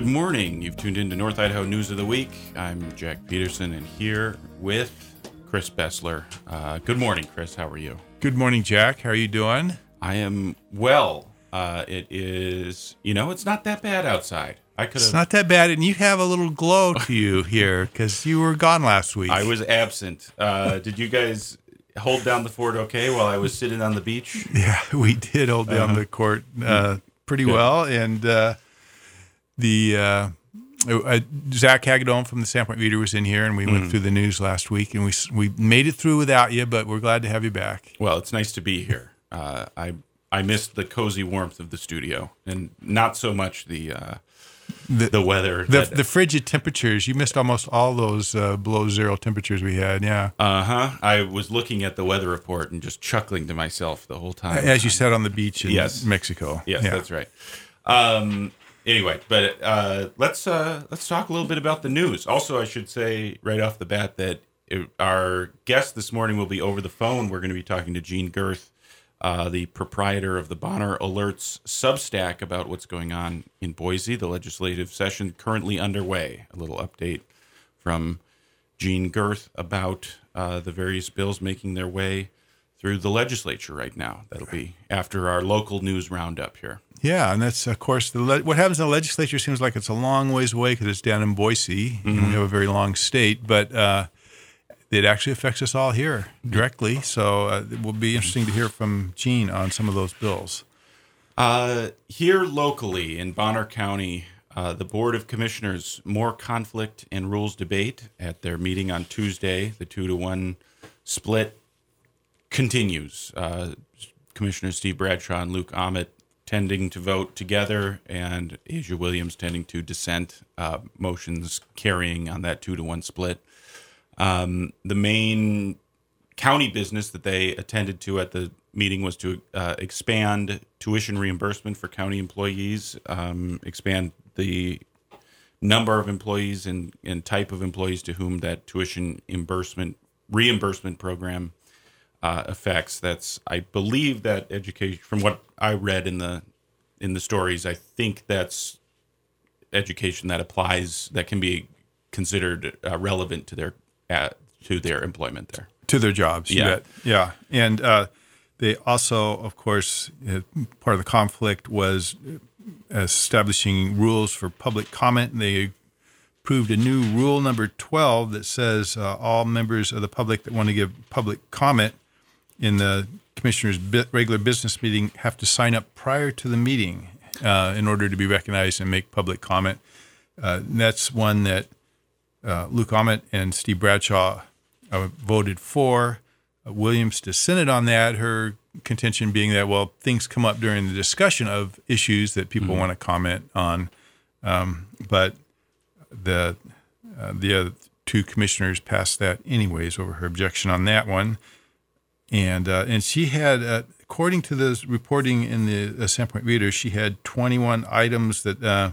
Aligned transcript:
Good 0.00 0.08
morning. 0.08 0.62
You've 0.62 0.78
tuned 0.78 0.96
in 0.96 1.10
to 1.10 1.16
North 1.16 1.38
Idaho 1.38 1.62
News 1.62 1.90
of 1.90 1.98
the 1.98 2.06
Week. 2.06 2.30
I'm 2.56 2.90
Jack 2.96 3.18
Peterson 3.26 3.74
and 3.74 3.84
here 3.84 4.38
with 4.58 5.14
Chris 5.50 5.68
Bessler. 5.68 6.24
Uh, 6.46 6.78
good 6.78 6.96
morning, 6.96 7.28
Chris. 7.34 7.54
How 7.54 7.68
are 7.68 7.76
you? 7.76 7.98
Good 8.20 8.34
morning, 8.34 8.62
Jack. 8.62 9.00
How 9.00 9.10
are 9.10 9.14
you 9.14 9.28
doing? 9.28 9.74
I 10.00 10.14
am 10.14 10.56
well. 10.72 11.28
Uh, 11.52 11.84
it 11.86 12.06
is, 12.08 12.96
you 13.02 13.12
know, 13.12 13.30
it's 13.30 13.44
not 13.44 13.62
that 13.64 13.82
bad 13.82 14.06
outside. 14.06 14.56
I 14.78 14.86
could 14.86 15.02
It's 15.02 15.12
not 15.12 15.28
that 15.30 15.46
bad, 15.46 15.68
and 15.68 15.84
you 15.84 15.92
have 15.92 16.18
a 16.18 16.24
little 16.24 16.48
glow 16.48 16.94
to 16.94 17.12
you 17.12 17.42
here 17.56 17.84
because 17.84 18.24
you 18.24 18.40
were 18.40 18.54
gone 18.54 18.82
last 18.82 19.16
week. 19.16 19.30
I 19.30 19.42
was 19.42 19.60
absent. 19.60 20.30
Uh, 20.38 20.78
did 20.78 20.98
you 20.98 21.10
guys 21.10 21.58
hold 21.98 22.24
down 22.24 22.42
the 22.42 22.48
fort 22.48 22.74
okay 22.74 23.10
while 23.10 23.26
I 23.26 23.36
was 23.36 23.52
sitting 23.52 23.82
on 23.82 23.94
the 23.94 24.00
beach? 24.00 24.48
Yeah, 24.54 24.80
we 24.94 25.14
did 25.14 25.50
hold 25.50 25.68
down 25.68 25.94
the 25.94 26.06
court 26.06 26.44
uh, 26.64 27.00
pretty 27.26 27.44
Good. 27.44 27.52
well, 27.52 27.84
and 27.84 28.24
uh, 28.24 28.54
the 29.60 29.96
uh, 29.96 30.28
uh, 30.88 31.20
Zach 31.52 31.82
Hagadone 31.84 32.26
from 32.26 32.40
the 32.40 32.46
Sandpoint 32.46 32.78
Reader 32.78 32.98
was 32.98 33.14
in 33.14 33.24
here, 33.24 33.44
and 33.44 33.56
we 33.56 33.66
went 33.66 33.90
through 33.90 34.00
the 34.00 34.10
news 34.10 34.40
last 34.40 34.70
week, 34.70 34.94
and 34.94 35.04
we 35.04 35.12
we 35.32 35.50
made 35.56 35.86
it 35.86 35.94
through 35.94 36.16
without 36.16 36.52
you, 36.52 36.66
but 36.66 36.86
we're 36.86 37.00
glad 37.00 37.22
to 37.22 37.28
have 37.28 37.44
you 37.44 37.50
back. 37.50 37.92
Well, 38.00 38.18
it's 38.18 38.32
nice 38.32 38.52
to 38.52 38.60
be 38.60 38.82
here. 38.84 39.06
Uh, 39.32 39.66
I 39.76 39.94
I 40.32 40.42
missed 40.42 40.74
the 40.74 40.84
cozy 40.84 41.22
warmth 41.22 41.60
of 41.60 41.70
the 41.70 41.76
studio, 41.78 42.32
and 42.44 42.70
not 42.82 43.16
so 43.16 43.32
much 43.32 43.66
the 43.66 43.92
uh, 43.92 44.14
The- 44.88 45.08
the 45.10 45.22
weather. 45.22 45.64
The, 45.68 45.82
the 45.94 46.02
frigid 46.02 46.46
temperatures, 46.46 47.06
you 47.06 47.14
missed 47.14 47.36
almost 47.36 47.68
all 47.70 47.94
those 47.94 48.34
uh, 48.34 48.56
below 48.56 48.88
zero 48.88 49.14
temperatures 49.14 49.62
we 49.62 49.76
had. 49.76 50.02
Yeah, 50.02 50.30
uh 50.40 50.64
huh. 50.64 50.90
I 51.00 51.22
was 51.22 51.48
looking 51.48 51.84
at 51.84 51.94
the 51.94 52.04
weather 52.04 52.28
report 52.28 52.72
and 52.72 52.82
just 52.82 53.00
chuckling 53.00 53.46
to 53.46 53.54
myself 53.54 54.04
the 54.08 54.18
whole 54.18 54.32
time. 54.32 54.58
as 54.64 54.82
you 54.82 54.90
sat 54.90 55.12
on 55.12 55.22
the 55.22 55.30
beach 55.30 55.64
in 55.64 55.70
Yes. 55.70 56.02
Mexico. 56.04 56.60
Yes, 56.66 56.82
yeah. 56.82 56.90
that's 56.90 57.12
right. 57.12 57.28
Um, 57.86 58.50
anyway, 58.86 59.20
but 59.28 59.62
uh, 59.62 60.10
let's 60.16 60.46
uh, 60.46 60.84
let's 60.90 61.08
talk 61.08 61.28
a 61.28 61.32
little 61.32 61.48
bit 61.48 61.58
about 61.58 61.82
the 61.82 61.88
news. 61.88 62.26
Also, 62.26 62.60
I 62.60 62.64
should 62.64 62.88
say 62.88 63.38
right 63.42 63.60
off 63.60 63.78
the 63.78 63.86
bat 63.86 64.16
that 64.16 64.40
it, 64.66 64.88
our 64.98 65.50
guest 65.64 65.94
this 65.94 66.12
morning 66.12 66.36
will 66.36 66.46
be 66.46 66.60
over 66.60 66.80
the 66.80 66.88
phone. 66.88 67.28
We're 67.28 67.40
going 67.40 67.50
to 67.50 67.54
be 67.54 67.62
talking 67.62 67.94
to 67.94 68.00
Gene 68.00 68.30
Girth, 68.30 68.70
uh, 69.20 69.48
the 69.48 69.66
proprietor 69.66 70.38
of 70.38 70.48
the 70.48 70.56
Bonner 70.56 70.96
Alerts 70.98 71.60
Substack, 71.60 72.40
about 72.40 72.68
what's 72.68 72.86
going 72.86 73.12
on 73.12 73.44
in 73.60 73.72
Boise. 73.72 74.16
The 74.16 74.28
legislative 74.28 74.92
session 74.92 75.34
currently 75.36 75.78
underway. 75.78 76.46
A 76.52 76.56
little 76.56 76.78
update 76.78 77.22
from 77.78 78.20
Gene 78.78 79.08
Girth 79.08 79.50
about 79.54 80.16
uh, 80.34 80.60
the 80.60 80.72
various 80.72 81.10
bills 81.10 81.40
making 81.40 81.74
their 81.74 81.88
way 81.88 82.30
through 82.80 82.98
the 82.98 83.10
legislature 83.10 83.74
right 83.74 83.94
now. 83.96 84.22
That'll 84.30 84.46
be 84.46 84.74
after 84.88 85.28
our 85.28 85.42
local 85.42 85.82
news 85.82 86.10
roundup 86.10 86.56
here. 86.56 86.80
Yeah, 87.02 87.32
and 87.32 87.40
that's 87.42 87.66
of 87.66 87.78
course 87.78 88.10
the 88.10 88.20
le- 88.22 88.42
what 88.42 88.56
happens 88.56 88.80
in 88.80 88.86
the 88.86 88.90
legislature 88.90 89.38
seems 89.38 89.60
like 89.60 89.76
it's 89.76 89.88
a 89.88 89.94
long 89.94 90.32
ways 90.32 90.52
away 90.52 90.72
because 90.72 90.86
it's 90.86 91.00
down 91.00 91.22
in 91.22 91.34
Boise 91.34 92.00
and 92.04 92.16
we 92.28 92.32
have 92.32 92.42
a 92.42 92.48
very 92.48 92.66
long 92.66 92.94
state, 92.94 93.46
but 93.46 93.74
uh, 93.74 94.06
it 94.90 95.04
actually 95.04 95.32
affects 95.32 95.62
us 95.62 95.74
all 95.74 95.92
here 95.92 96.26
directly. 96.48 97.00
So 97.02 97.48
uh, 97.48 97.64
it 97.70 97.82
will 97.82 97.92
be 97.92 98.16
interesting 98.16 98.46
to 98.46 98.52
hear 98.52 98.68
from 98.68 99.12
Gene 99.14 99.50
on 99.50 99.70
some 99.70 99.88
of 99.88 99.94
those 99.94 100.12
bills. 100.14 100.64
Uh, 101.38 101.90
here 102.08 102.44
locally 102.44 103.18
in 103.18 103.32
Bonner 103.32 103.64
County, 103.64 104.26
uh, 104.56 104.72
the 104.72 104.84
Board 104.84 105.14
of 105.14 105.26
Commissioners 105.26 106.02
more 106.04 106.32
conflict 106.32 107.06
and 107.12 107.30
rules 107.30 107.54
debate 107.54 108.08
at 108.18 108.42
their 108.42 108.58
meeting 108.58 108.90
on 108.90 109.04
Tuesday. 109.04 109.72
The 109.78 109.86
two 109.86 110.06
to 110.06 110.16
one 110.16 110.56
split 111.04 111.59
continues. 112.50 113.32
Uh, 113.36 113.74
Commissioner 114.34 114.72
Steve 114.72 114.98
Bradshaw 114.98 115.42
and 115.42 115.52
Luke 115.52 115.72
Omodt 115.72 116.08
tending 116.46 116.90
to 116.90 116.98
vote 116.98 117.36
together, 117.36 118.00
and 118.06 118.58
Asia 118.66 118.96
Williams 118.96 119.36
tending 119.36 119.64
to 119.66 119.82
dissent. 119.82 120.42
Uh, 120.58 120.78
motions 120.98 121.60
carrying 121.76 122.28
on 122.28 122.42
that 122.42 122.60
two 122.60 122.74
to 122.74 122.82
one 122.82 123.02
split. 123.02 123.40
Um, 124.18 124.72
the 124.84 124.94
main 124.96 125.78
county 126.36 126.68
business 126.68 127.10
that 127.10 127.22
they 127.22 127.54
attended 127.56 128.00
to 128.00 128.18
at 128.18 128.32
the 128.32 128.50
meeting 128.74 129.02
was 129.02 129.16
to 129.18 129.42
uh, 129.54 129.74
expand 129.78 130.60
tuition 130.78 131.18
reimbursement 131.18 131.76
for 131.76 131.86
county 131.86 132.18
employees, 132.18 132.98
um, 133.06 133.60
expand 133.62 134.12
the 134.34 134.80
number 135.60 136.00
of 136.00 136.08
employees 136.08 136.66
and, 136.66 136.94
and 137.04 137.24
type 137.24 137.52
of 137.52 137.62
employees 137.62 138.02
to 138.02 138.14
whom 138.14 138.38
that 138.38 138.66
tuition 138.66 139.20
reimbursement 139.28 139.96
reimbursement 140.30 140.98
program 140.98 141.52
uh, 142.22 142.44
affects. 142.46 143.00
That's 143.00 143.40
I 143.46 143.60
believe 143.60 144.22
that 144.22 144.46
education 144.50 145.02
from 145.02 145.20
what 145.20 145.42
I 145.58 145.74
read 145.74 146.06
in 146.06 146.18
the 146.18 146.42
in 147.00 147.14
the 147.14 147.20
stories. 147.20 147.64
I 147.64 147.74
think 147.74 148.24
that's 148.26 148.78
education 149.72 150.28
that 150.28 150.40
applies 150.40 151.08
that 151.12 151.26
can 151.26 151.40
be 151.40 151.68
considered 152.10 152.76
uh, 152.84 152.98
relevant 152.98 153.46
to 153.48 153.56
their 153.56 153.74
uh, 154.08 154.30
to 154.64 154.80
their 154.80 155.02
employment 155.02 155.50
there. 155.50 155.68
to 155.86 155.98
their 155.98 156.12
jobs. 156.12 156.50
Yeah. 156.50 156.80
yeah, 157.04 157.32
and 157.50 157.80
uh, 157.80 158.06
they 158.58 158.76
also, 158.86 159.38
of 159.38 159.56
course, 159.56 160.10
uh, 160.28 160.40
part 160.80 160.94
of 160.94 161.00
the 161.00 161.10
conflict 161.10 161.68
was 161.68 162.16
uh, 162.94 162.98
establishing 162.98 163.98
rules 163.98 164.32
for 164.32 164.50
public 164.50 164.90
comment. 164.90 165.38
They 165.38 165.72
approved 166.42 166.70
a 166.70 166.76
new 166.76 167.02
rule 167.02 167.40
number 167.40 167.68
twelve 167.68 168.32
that 168.32 168.44
says 168.44 168.96
uh, 168.96 169.16
all 169.16 169.44
members 169.44 169.92
of 169.92 170.02
the 170.02 170.08
public 170.08 170.44
that 170.44 170.52
want 170.52 170.68
to 170.68 170.74
give 170.74 170.92
public 171.10 171.50
comment 171.50 171.94
in 172.60 172.76
the 172.76 173.06
commissioner's 173.36 173.78
regular 174.12 174.38
business 174.38 174.82
meeting 174.82 175.10
have 175.18 175.36
to 175.38 175.46
sign 175.46 175.74
up 175.74 175.94
prior 175.94 176.30
to 176.30 176.48
the 176.48 176.56
meeting 176.56 177.08
uh, 177.42 177.74
in 177.76 177.88
order 177.88 178.08
to 178.08 178.16
be 178.16 178.26
recognized 178.26 178.80
and 178.80 178.90
make 178.90 179.10
public 179.10 179.40
comment. 179.40 179.78
Uh, 180.40 180.60
that's 180.62 181.12
one 181.12 181.44
that 181.44 181.66
uh, 182.44 182.66
Luke 182.70 182.90
Omodt 182.90 183.22
and 183.32 183.54
Steve 183.54 183.80
Bradshaw 183.80 184.42
uh, 184.92 185.08
voted 185.16 185.60
for. 185.60 186.20
Uh, 186.66 186.72
Williams 186.72 187.20
dissented 187.20 187.68
on 187.68 187.84
that. 187.86 188.16
Her 188.16 188.54
contention 188.84 189.32
being 189.32 189.52
that 189.52 189.68
well, 189.68 189.92
things 190.00 190.26
come 190.26 190.44
up 190.44 190.60
during 190.60 190.88
the 190.88 190.94
discussion 190.94 191.48
of 191.48 191.80
issues 191.88 192.34
that 192.34 192.48
people 192.48 192.76
want 192.76 192.90
to 192.90 192.96
comment 192.96 193.50
on, 193.54 193.90
um, 194.42 194.86
but 195.08 195.34
the 196.10 196.56
uh, 197.18 197.32
the 197.34 197.54
other 197.54 197.72
two 198.06 198.22
commissioners 198.22 198.80
passed 198.80 199.18
that 199.18 199.40
anyways 199.46 199.98
over 199.98 200.14
her 200.14 200.26
objection 200.26 200.70
on 200.70 200.84
that 200.84 201.06
one, 201.06 201.38
and 202.30 202.68
uh, 202.68 202.84
and 202.88 203.02
she 203.02 203.26
had. 203.26 203.62
Uh, 203.62 203.82
According 204.10 204.42
to 204.42 204.56
the 204.56 204.84
reporting 204.88 205.44
in 205.44 205.66
the 205.66 205.84
uh, 205.90 206.08
Sandpoint 206.08 206.44
Reader, 206.44 206.72
she 206.72 206.90
had 206.90 207.22
21 207.22 207.86
items 207.88 208.42
that 208.42 208.60
uh, 208.60 208.90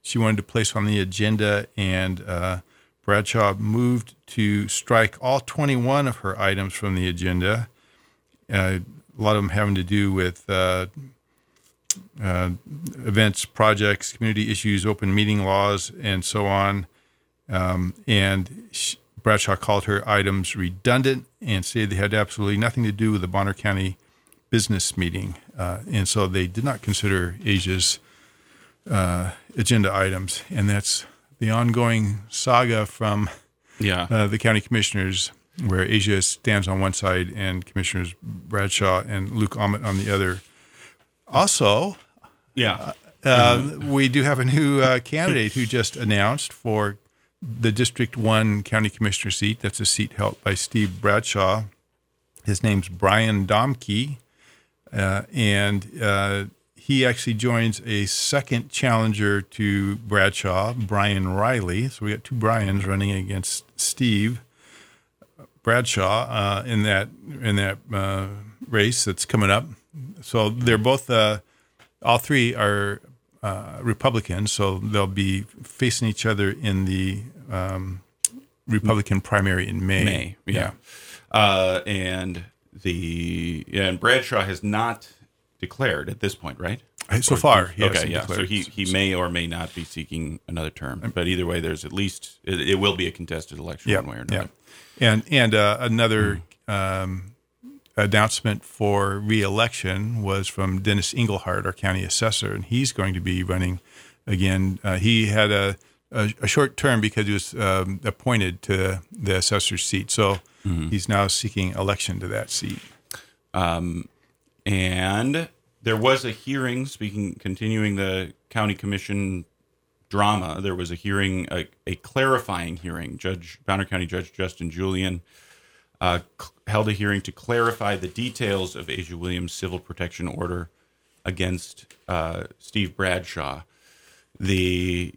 she 0.00 0.16
wanted 0.16 0.36
to 0.36 0.44
place 0.44 0.76
on 0.76 0.84
the 0.84 1.00
agenda, 1.00 1.66
and 1.76 2.22
uh, 2.24 2.60
Bradshaw 3.04 3.54
moved 3.54 4.14
to 4.28 4.68
strike 4.68 5.16
all 5.20 5.40
21 5.40 6.06
of 6.06 6.18
her 6.18 6.40
items 6.40 6.72
from 6.72 6.94
the 6.94 7.08
agenda. 7.08 7.68
Uh, 8.48 8.78
a 9.18 9.20
lot 9.20 9.34
of 9.34 9.42
them 9.42 9.48
having 9.48 9.74
to 9.74 9.82
do 9.82 10.12
with 10.12 10.44
events, 12.16 13.44
projects, 13.44 14.12
community 14.12 14.52
issues, 14.52 14.86
open 14.86 15.12
meeting 15.12 15.44
laws, 15.44 15.90
and 16.00 16.24
so 16.24 16.46
on. 16.46 16.86
Um, 17.48 17.94
and 18.06 18.68
sh 18.70 18.94
Bradshaw 19.22 19.56
called 19.56 19.84
her 19.84 20.06
items 20.08 20.56
redundant 20.56 21.26
and 21.40 21.64
said 21.64 21.90
they 21.90 21.96
had 21.96 22.14
absolutely 22.14 22.56
nothing 22.56 22.84
to 22.84 22.92
do 22.92 23.12
with 23.12 23.20
the 23.20 23.28
Bonner 23.28 23.54
County 23.54 23.96
business 24.50 24.96
meeting. 24.96 25.34
Uh, 25.56 25.78
and 25.90 26.08
so 26.08 26.26
they 26.26 26.46
did 26.46 26.64
not 26.64 26.82
consider 26.82 27.36
Asia's 27.44 27.98
uh, 28.90 29.32
agenda 29.56 29.92
items. 29.94 30.42
And 30.50 30.68
that's 30.68 31.06
the 31.38 31.50
ongoing 31.50 32.20
saga 32.28 32.86
from 32.86 33.30
Yeah. 33.78 34.06
uh, 34.10 34.26
the 34.26 34.38
county 34.38 34.60
commissioners, 34.60 35.32
where 35.66 35.82
Asia 35.82 36.20
stands 36.22 36.66
on 36.68 36.80
one 36.80 36.92
side 36.92 37.32
and 37.36 37.64
Commissioners 37.64 38.14
Bradshaw 38.22 39.02
and 39.06 39.30
Luke 39.30 39.56
Omodt 39.56 39.84
on 39.84 39.98
the 39.98 40.12
other. 40.12 40.40
Also, 41.28 41.96
yeah. 42.54 42.92
uh, 43.24 43.78
we 43.84 44.08
do 44.08 44.22
have 44.22 44.38
a 44.40 44.44
new 44.44 44.80
uh, 44.80 44.98
candidate 45.00 45.52
who 45.52 45.64
just 45.66 45.96
announced 45.96 46.52
for 46.52 46.96
the 47.42 47.72
District 47.72 48.16
1 48.16 48.62
County 48.62 48.90
Commissioner 48.90 49.30
seat. 49.30 49.60
That's 49.60 49.80
a 49.80 49.86
seat 49.86 50.12
held 50.14 50.42
by 50.42 50.54
Steve 50.54 51.00
Bradshaw. 51.00 51.64
His 52.44 52.62
name's 52.62 52.88
Brian 52.88 53.46
Domke. 53.46 54.18
Uh, 54.92 55.22
and 55.32 55.86
uh, 56.02 56.44
he 56.74 57.06
actually 57.06 57.34
joins 57.34 57.80
a 57.86 58.06
second 58.06 58.70
challenger 58.70 59.40
to 59.40 59.96
Bradshaw, 59.96 60.74
Brian 60.74 61.28
Riley. 61.28 61.88
So 61.88 62.06
we 62.06 62.12
got 62.12 62.24
two 62.24 62.34
Brians 62.34 62.86
running 62.86 63.12
against 63.12 63.64
Steve 63.80 64.40
Bradshaw 65.62 66.26
uh, 66.28 66.62
in 66.66 66.82
that 66.82 67.08
in 67.40 67.56
that 67.56 67.78
uh, 67.92 68.28
race 68.68 69.04
that's 69.04 69.24
coming 69.24 69.50
up. 69.50 69.66
So 70.22 70.50
they're 70.50 70.78
both 70.78 71.08
uh, 71.08 71.40
all 72.02 72.18
three 72.18 72.54
are 72.54 73.00
uh, 73.42 73.78
Republicans, 73.82 74.52
so 74.52 74.78
they'll 74.78 75.06
be 75.06 75.42
facing 75.62 76.08
each 76.08 76.26
other 76.26 76.50
in 76.50 76.84
the 76.84 77.22
um, 77.50 78.00
Republican 78.66 79.20
primary 79.20 79.68
in 79.68 79.86
May. 79.86 80.04
May. 80.04 80.36
Yeah. 80.46 80.72
Uh, 81.30 81.80
and 81.86 82.44
the 82.72 83.64
yeah, 83.68 83.84
and 83.84 83.98
Bradshaw 84.00 84.42
has 84.44 84.62
not 84.62 85.08
declared 85.60 86.08
at 86.08 86.20
this 86.20 86.34
point, 86.34 86.58
right? 86.58 86.80
So 87.22 87.34
Or- 87.34 87.38
far, 87.38 87.66
he 87.68 87.82
okay, 87.84 88.08
yeah. 88.08 88.26
So 88.26 88.44
he, 88.44 88.62
he 88.62 88.92
may 88.92 89.14
or 89.14 89.28
may 89.28 89.46
not 89.46 89.74
be 89.74 89.82
seeking 89.84 90.38
another 90.46 90.70
term, 90.70 91.10
but 91.12 91.26
either 91.26 91.44
way, 91.44 91.58
there's 91.58 91.84
at 91.84 91.92
least 91.92 92.38
it, 92.44 92.60
it 92.60 92.74
will 92.76 92.94
be 92.94 93.06
a 93.08 93.10
contested 93.10 93.58
election 93.58 93.92
one 93.94 94.06
way 94.06 94.16
or 94.18 94.20
another. 94.20 94.50
Yeah. 94.98 95.08
And 95.12 95.22
and 95.30 95.54
uh, 95.54 95.78
another 95.80 96.42
um, 96.68 97.29
announcement 98.02 98.64
for 98.64 99.18
reelection 99.18 100.22
was 100.22 100.48
from 100.48 100.80
Dennis 100.80 101.14
Engelhardt, 101.14 101.66
our 101.66 101.72
county 101.72 102.04
assessor, 102.04 102.52
and 102.54 102.64
he's 102.64 102.92
going 102.92 103.14
to 103.14 103.20
be 103.20 103.42
running 103.42 103.80
again. 104.26 104.78
Uh, 104.84 104.96
he 104.98 105.26
had 105.26 105.50
a, 105.50 105.76
a, 106.12 106.32
a 106.42 106.46
short 106.46 106.76
term 106.76 107.00
because 107.00 107.26
he 107.26 107.32
was 107.32 107.54
um, 107.54 108.00
appointed 108.04 108.62
to 108.62 109.00
the 109.10 109.36
assessor's 109.36 109.84
seat, 109.84 110.10
so 110.10 110.38
he's 110.90 111.08
now 111.08 111.26
seeking 111.26 111.70
election 111.72 112.20
to 112.20 112.28
that 112.28 112.50
seat. 112.50 112.80
And 114.66 115.48
there 115.82 115.96
was 115.96 116.24
a 116.24 116.30
hearing. 116.30 116.86
Speaking, 116.86 117.34
continuing 117.34 117.96
the 117.96 118.34
county 118.50 118.74
commission 118.74 119.46
drama, 120.10 120.60
there 120.60 120.74
was 120.74 120.90
a 120.90 120.94
hearing, 120.94 121.46
a, 121.50 121.66
a 121.86 121.94
clarifying 121.96 122.76
hearing. 122.76 123.16
Judge 123.16 123.58
Bonner 123.64 123.84
County 123.84 124.06
Judge 124.06 124.32
Justin 124.32 124.70
Julian 124.70 125.22
uh, 126.00 126.20
held 126.66 126.88
a 126.88 126.92
hearing 126.92 127.20
to 127.22 127.32
clarify 127.32 127.96
the 127.96 128.08
details 128.08 128.74
of 128.76 128.88
Asia 128.88 129.16
Williams' 129.16 129.52
civil 129.52 129.78
protection 129.78 130.26
order 130.26 130.70
against 131.24 131.86
uh, 132.08 132.44
Steve 132.58 132.96
Bradshaw. 132.96 133.62
The 134.38 135.14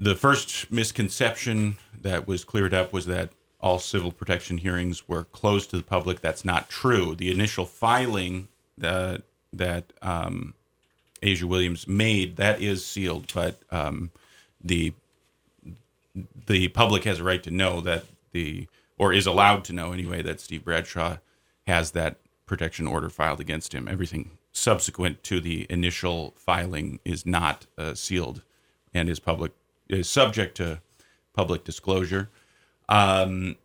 the 0.00 0.14
first 0.14 0.70
misconception 0.70 1.76
that 2.00 2.28
was 2.28 2.44
cleared 2.44 2.74
up 2.74 2.92
was 2.92 3.06
that 3.06 3.30
all 3.60 3.78
civil 3.78 4.12
protection 4.12 4.58
hearings 4.58 5.08
were 5.08 5.24
closed 5.24 5.70
to 5.70 5.76
the 5.76 5.82
public. 5.82 6.20
That's 6.20 6.44
not 6.44 6.68
true. 6.68 7.16
The 7.16 7.32
initial 7.32 7.64
filing 7.64 8.48
uh, 8.82 9.18
that 9.52 9.92
um, 10.02 10.54
Asia 11.22 11.46
Williams 11.46 11.88
made 11.88 12.36
that 12.36 12.60
is 12.60 12.84
sealed, 12.84 13.32
but 13.34 13.60
um, 13.70 14.10
the 14.62 14.92
the 16.46 16.68
public 16.68 17.04
has 17.04 17.20
a 17.20 17.24
right 17.24 17.42
to 17.42 17.50
know 17.50 17.80
that 17.80 18.04
the 18.32 18.68
or 18.98 19.12
is 19.12 19.26
allowed 19.26 19.64
to 19.64 19.72
know 19.72 19.92
anyway 19.92 20.22
that 20.22 20.40
Steve 20.40 20.64
Bradshaw 20.64 21.18
has 21.66 21.92
that 21.92 22.18
protection 22.46 22.86
order 22.86 23.08
filed 23.08 23.40
against 23.40 23.74
him. 23.74 23.86
Everything 23.88 24.32
subsequent 24.52 25.22
to 25.22 25.40
the 25.40 25.66
initial 25.70 26.34
filing 26.36 26.98
is 27.04 27.24
not 27.24 27.66
uh, 27.76 27.94
sealed 27.94 28.42
and 28.92 29.08
is 29.08 29.20
public 29.20 29.52
is 29.88 30.08
subject 30.08 30.56
to 30.56 30.80
public 31.32 31.64
disclosure. 31.64 32.28
Um, 32.88 33.56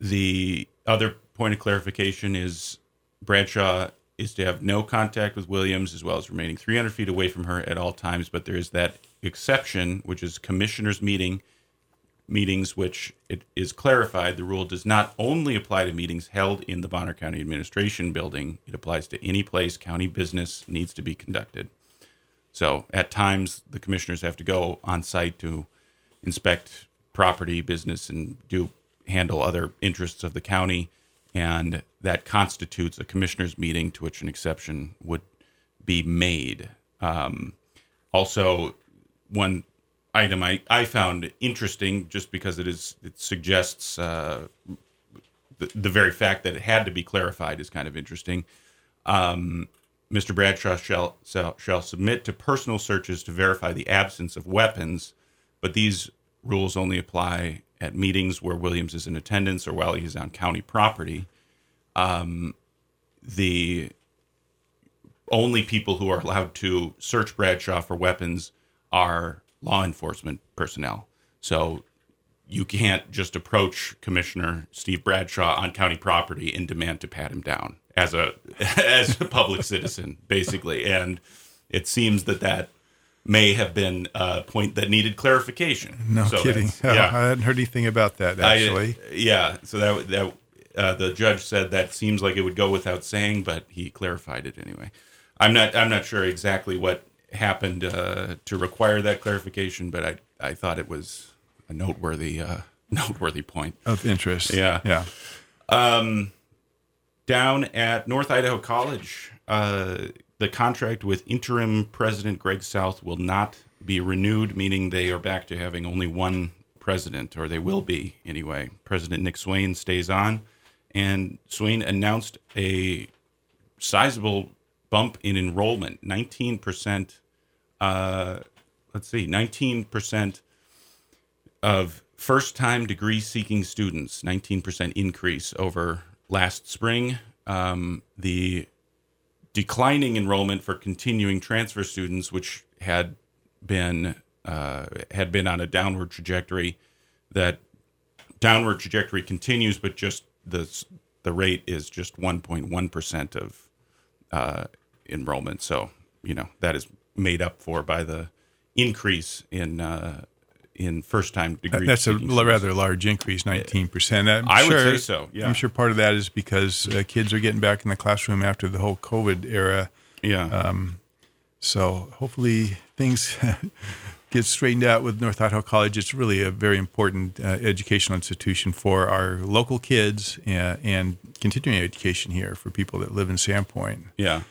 the 0.00 0.68
other 0.86 1.16
point 1.34 1.54
of 1.54 1.60
clarification 1.60 2.34
is 2.36 2.78
Bradshaw 3.24 3.90
is 4.18 4.34
to 4.34 4.44
have 4.44 4.62
no 4.62 4.82
contact 4.82 5.36
with 5.36 5.48
Williams 5.48 5.94
as 5.94 6.02
well 6.02 6.16
as 6.16 6.30
remaining 6.30 6.56
300 6.56 6.92
feet 6.92 7.08
away 7.08 7.28
from 7.28 7.44
her 7.44 7.60
at 7.68 7.78
all 7.78 7.92
times. 7.92 8.28
But 8.28 8.44
there 8.44 8.56
is 8.56 8.70
that 8.70 8.96
exception, 9.22 10.02
which 10.04 10.22
is 10.22 10.38
commissioners' 10.38 11.02
meeting 11.02 11.42
meetings, 12.28 12.76
which 12.76 13.12
it 13.28 13.42
is 13.54 13.72
clarified 13.72 14.36
the 14.36 14.44
rule 14.44 14.64
does 14.64 14.84
not 14.84 15.14
only 15.18 15.54
apply 15.54 15.84
to 15.84 15.92
meetings 15.92 16.28
held 16.28 16.62
in 16.64 16.80
the 16.80 16.88
Bonner 16.88 17.14
County 17.14 17.40
Administration 17.40 18.12
Building, 18.12 18.58
it 18.66 18.74
applies 18.74 19.06
to 19.08 19.26
any 19.26 19.42
place 19.42 19.76
county 19.76 20.06
business 20.06 20.64
needs 20.66 20.92
to 20.94 21.02
be 21.02 21.14
conducted. 21.14 21.70
So 22.52 22.86
at 22.92 23.10
times, 23.10 23.62
the 23.68 23.78
commissioners 23.78 24.22
have 24.22 24.36
to 24.36 24.44
go 24.44 24.78
on 24.82 25.02
site 25.02 25.38
to 25.40 25.66
inspect 26.22 26.86
property, 27.12 27.60
business, 27.60 28.08
and 28.08 28.36
do 28.48 28.70
handle 29.06 29.42
other 29.42 29.72
interests 29.80 30.24
of 30.24 30.34
the 30.34 30.40
county, 30.40 30.90
and 31.34 31.82
that 32.00 32.24
constitutes 32.24 32.98
a 32.98 33.04
commissioners' 33.04 33.58
meeting 33.58 33.90
to 33.92 34.04
which 34.04 34.22
an 34.22 34.28
exception 34.28 34.94
would 35.02 35.20
be 35.84 36.02
made. 36.02 36.70
Um, 37.00 37.52
also, 38.12 38.74
one 39.28 39.64
item 40.16 40.42
I, 40.42 40.62
I 40.68 40.84
found 40.84 41.30
interesting, 41.40 42.08
just 42.08 42.32
because 42.32 42.58
it 42.58 42.66
is 42.66 42.96
it 43.02 43.18
suggests 43.18 43.98
uh, 43.98 44.48
the, 45.58 45.70
the 45.74 45.88
very 45.88 46.10
fact 46.10 46.42
that 46.44 46.56
it 46.56 46.62
had 46.62 46.84
to 46.86 46.90
be 46.90 47.02
clarified 47.02 47.60
is 47.60 47.70
kind 47.70 47.86
of 47.86 47.96
interesting. 47.96 48.44
Um, 49.04 49.68
Mr. 50.12 50.34
Bradshaw 50.34 50.76
shall, 50.76 51.16
shall 51.24 51.56
shall 51.58 51.82
submit 51.82 52.24
to 52.24 52.32
personal 52.32 52.78
searches 52.78 53.22
to 53.24 53.30
verify 53.30 53.72
the 53.72 53.88
absence 53.88 54.36
of 54.36 54.46
weapons, 54.46 55.14
but 55.60 55.74
these 55.74 56.10
rules 56.42 56.76
only 56.76 56.98
apply 56.98 57.62
at 57.80 57.94
meetings 57.94 58.40
where 58.40 58.56
Williams 58.56 58.94
is 58.94 59.06
in 59.06 59.16
attendance 59.16 59.66
or 59.66 59.72
while 59.72 59.94
he 59.94 60.04
is 60.04 60.16
on 60.16 60.30
county 60.30 60.62
property. 60.62 61.26
Um, 61.94 62.54
the 63.22 63.90
only 65.30 65.62
people 65.62 65.98
who 65.98 66.08
are 66.08 66.20
allowed 66.20 66.54
to 66.54 66.94
search 66.98 67.36
Bradshaw 67.36 67.80
for 67.80 67.96
weapons 67.96 68.52
are 68.92 69.42
law 69.62 69.84
enforcement 69.84 70.40
personnel. 70.56 71.08
So 71.40 71.84
you 72.48 72.64
can't 72.64 73.10
just 73.10 73.34
approach 73.34 73.96
Commissioner 74.00 74.66
Steve 74.70 75.02
Bradshaw 75.02 75.56
on 75.60 75.72
county 75.72 75.96
property 75.96 76.54
and 76.54 76.66
demand 76.68 77.00
to 77.00 77.08
pat 77.08 77.32
him 77.32 77.40
down 77.40 77.76
as 77.96 78.14
a 78.14 78.34
as 78.76 79.20
a 79.20 79.24
public 79.24 79.64
citizen, 79.64 80.18
basically. 80.28 80.84
And 80.84 81.20
it 81.68 81.86
seems 81.88 82.24
that 82.24 82.40
that 82.40 82.68
may 83.24 83.54
have 83.54 83.74
been 83.74 84.06
a 84.14 84.42
point 84.42 84.76
that 84.76 84.88
needed 84.88 85.16
clarification. 85.16 85.98
No 86.08 86.24
So 86.26 86.42
kidding. 86.42 86.70
Oh, 86.84 86.92
Yeah, 86.92 87.06
I 87.12 87.28
hadn't 87.28 87.42
heard 87.42 87.56
anything 87.56 87.86
about 87.86 88.18
that 88.18 88.40
I- 88.40 88.56
actually. 88.62 88.96
yeah. 89.12 89.56
So 89.64 89.78
that 89.78 90.08
that 90.08 90.34
uh, 90.76 90.94
the 90.94 91.12
judge 91.12 91.42
said 91.42 91.70
that 91.72 91.92
seems 91.94 92.22
like 92.22 92.36
it 92.36 92.42
would 92.42 92.54
go 92.54 92.70
without 92.70 93.02
saying, 93.02 93.42
but 93.42 93.64
he 93.68 93.90
clarified 93.90 94.46
it 94.46 94.56
anyway. 94.64 94.90
I'm 95.40 95.52
not 95.52 95.74
I'm 95.74 95.90
not 95.90 96.04
sure 96.04 96.22
exactly 96.24 96.76
what 96.76 97.02
happened 97.36 97.84
uh, 97.84 98.36
to 98.44 98.58
require 98.58 99.00
that 99.02 99.20
clarification, 99.20 99.90
but 99.90 100.04
I 100.04 100.16
I 100.40 100.54
thought 100.54 100.78
it 100.78 100.88
was 100.88 101.32
a 101.68 101.72
noteworthy 101.72 102.40
uh, 102.40 102.58
noteworthy 102.90 103.42
point. 103.42 103.76
of 103.86 104.04
interest. 104.04 104.52
Yeah. 104.52 104.80
Yeah. 104.84 105.04
Down 107.26 107.64
at 107.66 108.06
North 108.06 108.30
Idaho 108.30 108.58
College, 108.58 109.32
uh, 109.48 109.98
the 110.38 110.48
contract 110.48 111.02
with 111.02 111.26
interim 111.26 111.86
president 111.86 112.38
Greg 112.38 112.62
South 112.62 113.02
will 113.02 113.16
not 113.16 113.56
be 113.84 113.98
renewed, 113.98 114.56
meaning 114.56 114.90
they 114.90 115.10
are 115.10 115.18
back 115.18 115.48
to 115.48 115.58
having 115.58 115.84
only 115.84 116.06
one 116.06 116.52
president, 116.78 117.36
or 117.36 117.48
they 117.48 117.58
will 117.58 117.82
be 117.82 118.14
anyway. 118.24 118.70
President 118.84 119.24
Nick 119.24 119.36
Swayne 119.36 119.74
stays 119.74 120.08
on, 120.08 120.42
and 120.92 121.38
Swayne 121.48 121.82
announced 121.82 122.38
a 122.56 123.08
sizable 123.78 124.50
bump 124.88 125.18
in 125.22 125.36
enrollment 125.36 126.06
19%. 126.06 127.18
Uh, 127.80 128.40
let's 128.94 129.08
see, 129.08 129.26
19% 129.26 130.40
of 131.62 132.02
first 132.16 132.56
time 132.56 132.86
degree 132.86 133.20
seeking 133.20 133.64
students, 133.64 134.22
19% 134.22 134.92
increase 134.94 135.54
over 135.58 136.02
last 136.28 136.68
spring. 136.68 137.18
Um, 137.46 138.02
the 138.18 138.66
declining 139.52 140.16
enrollment 140.16 140.62
for 140.62 140.74
continuing 140.74 141.40
transfer 141.40 141.84
students, 141.84 142.32
which 142.32 142.64
had 142.80 143.16
been 143.64 144.16
uh, 144.44 144.86
had 145.10 145.32
been 145.32 145.46
on 145.46 145.60
a 145.60 145.66
downward 145.66 146.10
trajectory, 146.10 146.78
that 147.32 147.58
downward 148.38 148.78
trajectory 148.78 149.22
continues, 149.22 149.78
but 149.78 149.96
just 149.96 150.24
the 150.46 150.84
the 151.22 151.32
rate 151.32 151.62
is 151.66 151.88
just 151.90 152.16
1.1 152.16 152.92
percent 152.92 153.34
of 153.34 153.68
uh, 154.32 154.64
enrollment. 155.08 155.62
So 155.62 155.90
you 156.22 156.34
know 156.34 156.48
that 156.60 156.76
is 156.76 156.86
made 157.18 157.40
up 157.42 157.60
for 157.60 157.82
by 157.82 158.02
the 158.04 158.28
increase 158.74 159.42
in 159.50 159.80
uh, 159.80 160.24
in 160.74 161.02
first 161.02 161.32
time 161.34 161.54
degree. 161.56 161.86
That's 161.86 162.06
a 162.06 162.12
seeking 162.12 162.28
l- 162.30 162.36
students. 162.36 162.62
rather 162.62 162.74
large 162.74 163.06
increase, 163.06 163.46
nineteen 163.46 163.88
percent. 163.88 164.28
I 164.28 164.62
would 164.68 164.72
say 164.72 164.96
so, 164.98 165.28
yeah. 165.32 165.46
I'm 165.46 165.54
sure 165.54 165.68
part 165.70 165.90
of 165.90 165.96
that 165.96 166.14
is 166.14 166.28
because 166.28 166.86
uh, 166.94 167.02
kids 167.06 167.32
are 167.32 167.40
getting 167.40 167.60
back 167.60 167.84
in 167.84 167.88
the 167.88 167.96
classroom 167.96 168.42
after 168.42 168.68
the 168.68 168.78
whole 168.78 168.96
COVID 168.96 169.44
era. 169.50 169.90
yeah. 170.22 170.46
Um, 170.48 171.00
So 171.60 172.08
hopefully 172.18 172.76
things 172.96 173.36
get 174.30 174.44
straightened 174.44 174.84
out 174.84 175.02
with 175.02 175.20
North 175.20 175.40
Idaho 175.40 175.62
College. 175.62 175.96
It's 175.96 176.12
really 176.12 176.42
a 176.42 176.50
very 176.50 176.76
important 176.78 177.40
uh, 177.40 177.44
educational 177.62 178.14
institution 178.16 178.72
for 178.72 179.08
our 179.08 179.38
local 179.38 179.78
kids 179.78 180.38
and, 180.44 180.78
and 180.84 181.16
continuing 181.40 181.82
education 181.82 182.30
here 182.32 182.54
for 182.54 182.70
people 182.70 183.00
that 183.00 183.14
live 183.14 183.30
in 183.30 183.36
Sandpoint. 183.36 184.04
Yeah. 184.18 184.42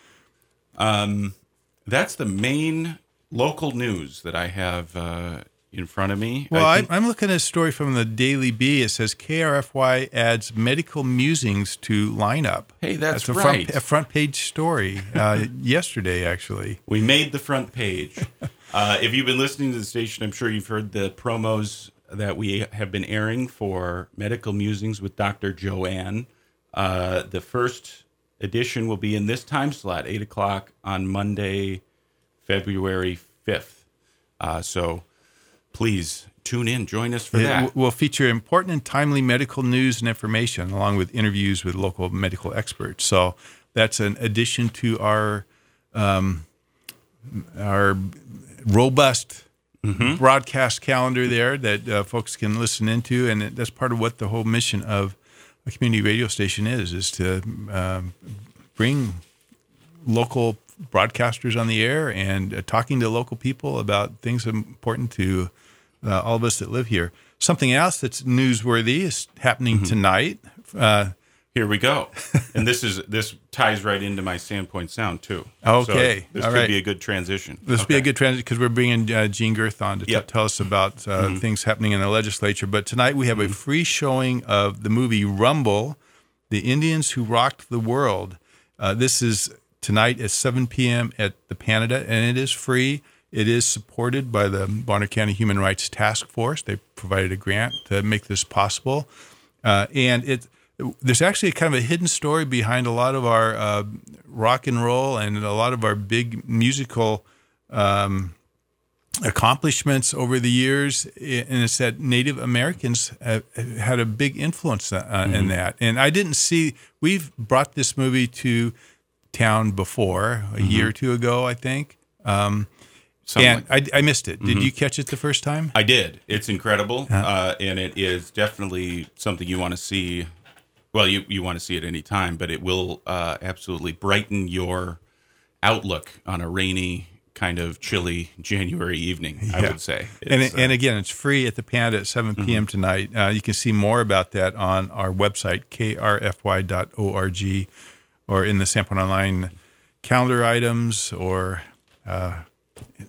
Um, 0.77 1.35
that's 1.85 2.15
the 2.15 2.25
main 2.25 2.99
local 3.31 3.71
news 3.71 4.21
that 4.21 4.35
I 4.35 4.47
have 4.47 4.95
uh, 4.95 5.41
in 5.71 5.85
front 5.85 6.11
of 6.11 6.19
me. 6.19 6.47
Well, 6.49 6.65
I 6.65 6.85
I'm 6.89 7.07
looking 7.07 7.29
at 7.29 7.35
a 7.35 7.39
story 7.39 7.71
from 7.71 7.93
the 7.93 8.05
Daily 8.05 8.51
Bee. 8.51 8.81
It 8.81 8.89
says 8.89 9.13
KRFY 9.13 10.09
adds 10.13 10.55
medical 10.55 11.03
musings 11.03 11.75
to 11.77 12.11
lineup. 12.11 12.65
Hey, 12.81 12.95
that's 12.95 13.27
a 13.27 13.33
right. 13.33 13.65
Front, 13.65 13.69
a 13.69 13.81
front 13.81 14.09
page 14.09 14.35
story 14.47 15.01
uh, 15.13 15.45
yesterday, 15.61 16.25
actually. 16.25 16.79
we 16.85 17.01
made 17.01 17.31
the 17.31 17.39
front 17.39 17.73
page. 17.73 18.17
uh, 18.73 18.97
if 19.01 19.13
you've 19.13 19.25
been 19.25 19.37
listening 19.37 19.73
to 19.73 19.79
the 19.79 19.85
station, 19.85 20.23
I'm 20.23 20.31
sure 20.31 20.49
you've 20.49 20.67
heard 20.67 20.93
the 20.93 21.09
promos 21.09 21.91
that 22.11 22.37
we 22.37 22.65
have 22.71 22.91
been 22.91 23.05
airing 23.05 23.47
for 23.47 24.09
Medical 24.15 24.53
Musings 24.53 25.01
with 25.01 25.15
Dr. 25.15 25.51
Joanne. 25.51 26.27
Uh, 26.73 27.23
the 27.23 27.41
first 27.41 28.04
edition 28.39 28.87
will 28.87 28.97
be 28.97 29.15
in 29.15 29.25
this 29.25 29.43
time 29.43 29.71
slot, 29.71 30.07
8 30.07 30.21
o'clock 30.21 30.71
on 30.83 31.07
Monday, 31.07 31.81
February 32.43 33.19
5th. 33.47 33.83
Uh, 34.39 34.61
so 34.61 35.03
please 35.73 36.27
tune 36.43 36.67
in, 36.67 36.85
join 36.85 37.13
us 37.13 37.25
for 37.25 37.37
It 37.37 37.43
that. 37.43 37.75
We'll 37.75 37.91
feature 37.91 38.29
important 38.29 38.71
and 38.73 38.85
timely 38.85 39.21
medical 39.21 39.63
news 39.63 39.99
and 39.99 40.07
information, 40.07 40.71
along 40.71 40.97
with 40.97 41.13
interviews 41.13 41.63
with 41.65 41.75
local 41.75 42.09
medical 42.09 42.53
experts. 42.53 43.03
So 43.03 43.35
that's 43.73 43.99
an 43.99 44.15
addition 44.19 44.69
to 44.69 44.99
our 44.99 45.45
um, 45.93 46.45
our 47.57 47.97
robust 48.65 49.43
broadcast 50.17 50.81
calendar 50.81 51.27
there 51.27 51.57
that 51.57 51.87
uh, 51.87 52.03
folks 52.03 52.35
can 52.35 52.59
listen 52.59 52.87
into, 52.89 53.29
and 53.29 53.41
that's 53.41 53.69
part 53.69 53.91
of 53.91 53.99
what 53.99 54.17
the 54.17 54.29
whole 54.29 54.43
mission 54.43 54.81
of 54.81 55.15
a 55.65 55.71
community 55.71 56.01
radio 56.01 56.27
station 56.27 56.67
is: 56.67 56.93
is 56.93 57.11
to 57.11 57.41
um, 57.71 58.13
bring 58.75 59.15
local 60.05 60.57
broadcasters 60.91 61.59
on 61.59 61.67
the 61.67 61.83
air 61.83 62.11
and 62.11 62.53
uh, 62.53 62.61
talking 62.65 62.99
to 62.99 63.09
local 63.09 63.37
people 63.37 63.79
about 63.79 64.19
things 64.19 64.45
important 64.45 65.11
to 65.11 65.49
uh, 66.05 66.21
all 66.21 66.35
of 66.35 66.43
us 66.43 66.59
that 66.59 66.69
live 66.69 66.87
here. 66.87 67.11
Something 67.39 67.73
else 67.73 67.99
that's 67.99 68.21
newsworthy 68.21 68.99
is 68.99 69.27
happening 69.39 69.83
tonight. 69.83 70.39
Uh, 70.77 71.11
Here 71.55 71.65
we 71.65 71.77
go. 71.77 72.09
and 72.53 72.67
this 72.67 72.83
is 72.83 72.97
this 73.07 73.33
ties 73.51 73.85
right 73.85 74.03
into 74.03 74.21
my 74.21 74.35
Sandpoint 74.35 74.89
Sound 74.89 75.21
too. 75.21 75.45
Okay. 75.65 76.19
So 76.19 76.25
this 76.33 76.43
All 76.45 76.51
could 76.51 76.57
right. 76.57 76.67
be 76.67 76.77
a 76.77 76.81
good 76.81 76.99
transition. 76.99 77.57
this 77.63 77.79
will 77.79 77.87
be 77.87 77.95
a 77.95 78.01
good 78.01 78.17
transition 78.17 78.41
because 78.41 78.59
we're 78.59 78.67
bringing 78.67 79.09
uh, 79.09 79.29
Gene 79.29 79.53
Girth 79.53 79.81
on 79.81 79.99
to 79.99 80.05
t- 80.05 80.19
tell 80.27 80.43
us 80.43 80.59
about 80.59 81.07
uh, 81.07 81.33
things 81.35 81.63
happening 81.63 81.93
in 81.93 82.01
the 82.01 82.09
legislature. 82.09 82.67
But 82.67 82.85
tonight 82.85 83.15
we 83.15 83.27
have 83.27 83.39
a 83.39 83.47
free 83.47 83.85
showing 83.85 84.43
of 84.43 84.83
the 84.83 84.89
movie 84.89 85.23
Rumble, 85.23 85.95
The 86.49 86.59
Indians 86.59 87.11
Who 87.11 87.23
Rocked 87.23 87.69
the 87.69 87.79
World. 87.79 88.37
Uh, 88.77 88.93
this 88.93 89.21
is 89.21 89.49
tonight 89.79 90.19
at 90.19 90.31
7 90.31 90.67
p.m. 90.67 91.13
at 91.17 91.35
the 91.47 91.55
Panida, 91.55 92.01
and 92.05 92.37
it 92.37 92.37
is 92.37 92.51
free. 92.51 93.01
It 93.31 93.47
is 93.47 93.63
supported 93.65 94.29
by 94.29 94.49
the 94.49 94.67
Bonner 94.67 95.07
County 95.07 95.31
Human 95.31 95.59
Rights 95.59 95.87
Task 95.87 96.27
Force. 96.27 96.61
They 96.61 96.75
provided 96.97 97.31
a 97.31 97.37
grant 97.37 97.73
to 97.85 98.03
make 98.03 98.25
this 98.27 98.43
possible. 98.43 99.07
Uh, 99.63 99.87
and 99.95 100.27
it 100.27 100.47
there's 101.01 101.21
actually 101.21 101.51
kind 101.51 101.73
of 101.73 101.79
a 101.79 101.83
hidden 101.83 102.07
story 102.07 102.45
behind 102.45 102.85
a 102.87 102.91
lot 102.91 103.15
of 103.15 103.25
our 103.25 103.55
uh, 103.55 103.83
rock 104.27 104.67
and 104.67 104.83
roll 104.83 105.17
and 105.17 105.37
a 105.37 105.53
lot 105.53 105.73
of 105.73 105.83
our 105.83 105.95
big 105.95 106.47
musical 106.47 107.25
um, 107.69 108.33
accomplishments 109.23 110.13
over 110.13 110.39
the 110.39 110.51
years, 110.51 111.05
and 111.05 111.63
it's 111.63 111.77
that 111.77 111.99
Native 111.99 112.37
Americans 112.37 113.13
have, 113.21 113.43
had 113.55 113.99
a 113.99 114.05
big 114.05 114.37
influence 114.37 114.91
uh, 114.91 115.29
in 115.33 115.47
that. 115.47 115.75
And 115.79 115.99
I 115.99 116.09
didn't 116.09 116.33
see 116.35 116.75
we've 116.99 117.35
brought 117.37 117.75
this 117.75 117.97
movie 117.97 118.27
to 118.27 118.73
town 119.31 119.71
before 119.71 120.45
a 120.53 120.61
year 120.61 120.89
or 120.89 120.91
two 120.91 121.13
ago, 121.13 121.45
I 121.45 121.53
think, 121.53 121.97
Something 123.27 123.47
and 123.49 123.65
I, 123.71 123.97
I 123.97 124.01
missed 124.01 124.27
it. 124.27 124.39
Did 124.43 124.61
you 124.61 124.71
catch 124.71 124.99
it 124.99 125.07
the 125.07 125.17
first 125.17 125.43
time? 125.43 125.71
I 125.73 125.81
did. 125.81 126.19
It's 126.27 126.47
incredible, 126.47 127.07
Uh-huh. 127.09 127.15
uh, 127.27 127.55
and 127.59 127.79
it 127.79 127.97
is 127.97 128.29
definitely 128.31 129.07
something 129.15 129.47
you 129.47 129.57
want 129.57 129.71
to 129.71 129.77
see. 129.77 130.27
Well, 130.95 131.09
you 131.09 131.25
you 131.27 131.43
want 131.43 131.57
to 131.57 131.59
see 131.59 131.75
it 131.75 131.83
any 131.83 132.01
time, 132.01 132.37
but 132.37 132.49
it 132.49 132.61
will 132.61 133.01
uh, 133.05 133.37
absolutely 133.41 133.91
brighten 133.91 134.47
your 134.47 135.01
outlook 135.61 136.21
on 136.25 136.39
a 136.39 136.47
rainy, 136.49 137.09
kind 137.33 137.59
of 137.59 137.81
chilly 137.81 138.31
January 138.39 138.97
evening. 138.97 139.41
I 139.53 139.59
would 139.59 139.81
say, 139.81 140.07
and 140.25 140.41
It's, 140.41 140.55
and 140.55 140.71
again, 140.71 140.95
it's 140.95 141.09
free 141.09 141.47
at 141.47 141.55
the 141.55 141.63
Panida 141.63 141.99
at 141.99 142.07
7 142.07 142.35
p.m. 142.35 142.65
tonight. 142.65 143.09
Uh, 143.13 143.27
you 143.27 143.41
can 143.41 143.53
see 143.53 143.73
more 143.73 143.99
about 143.99 144.31
that 144.31 144.55
on 144.55 144.89
our 144.91 145.11
website, 145.11 145.65
krfy.org, 145.69 147.67
or 148.29 148.45
in 148.45 148.57
the 148.59 148.65
Sandpoint 148.65 149.01
Online 149.01 149.51
calendar 150.01 150.45
items 150.45 151.11
or 151.11 151.61
uh, 152.07 152.43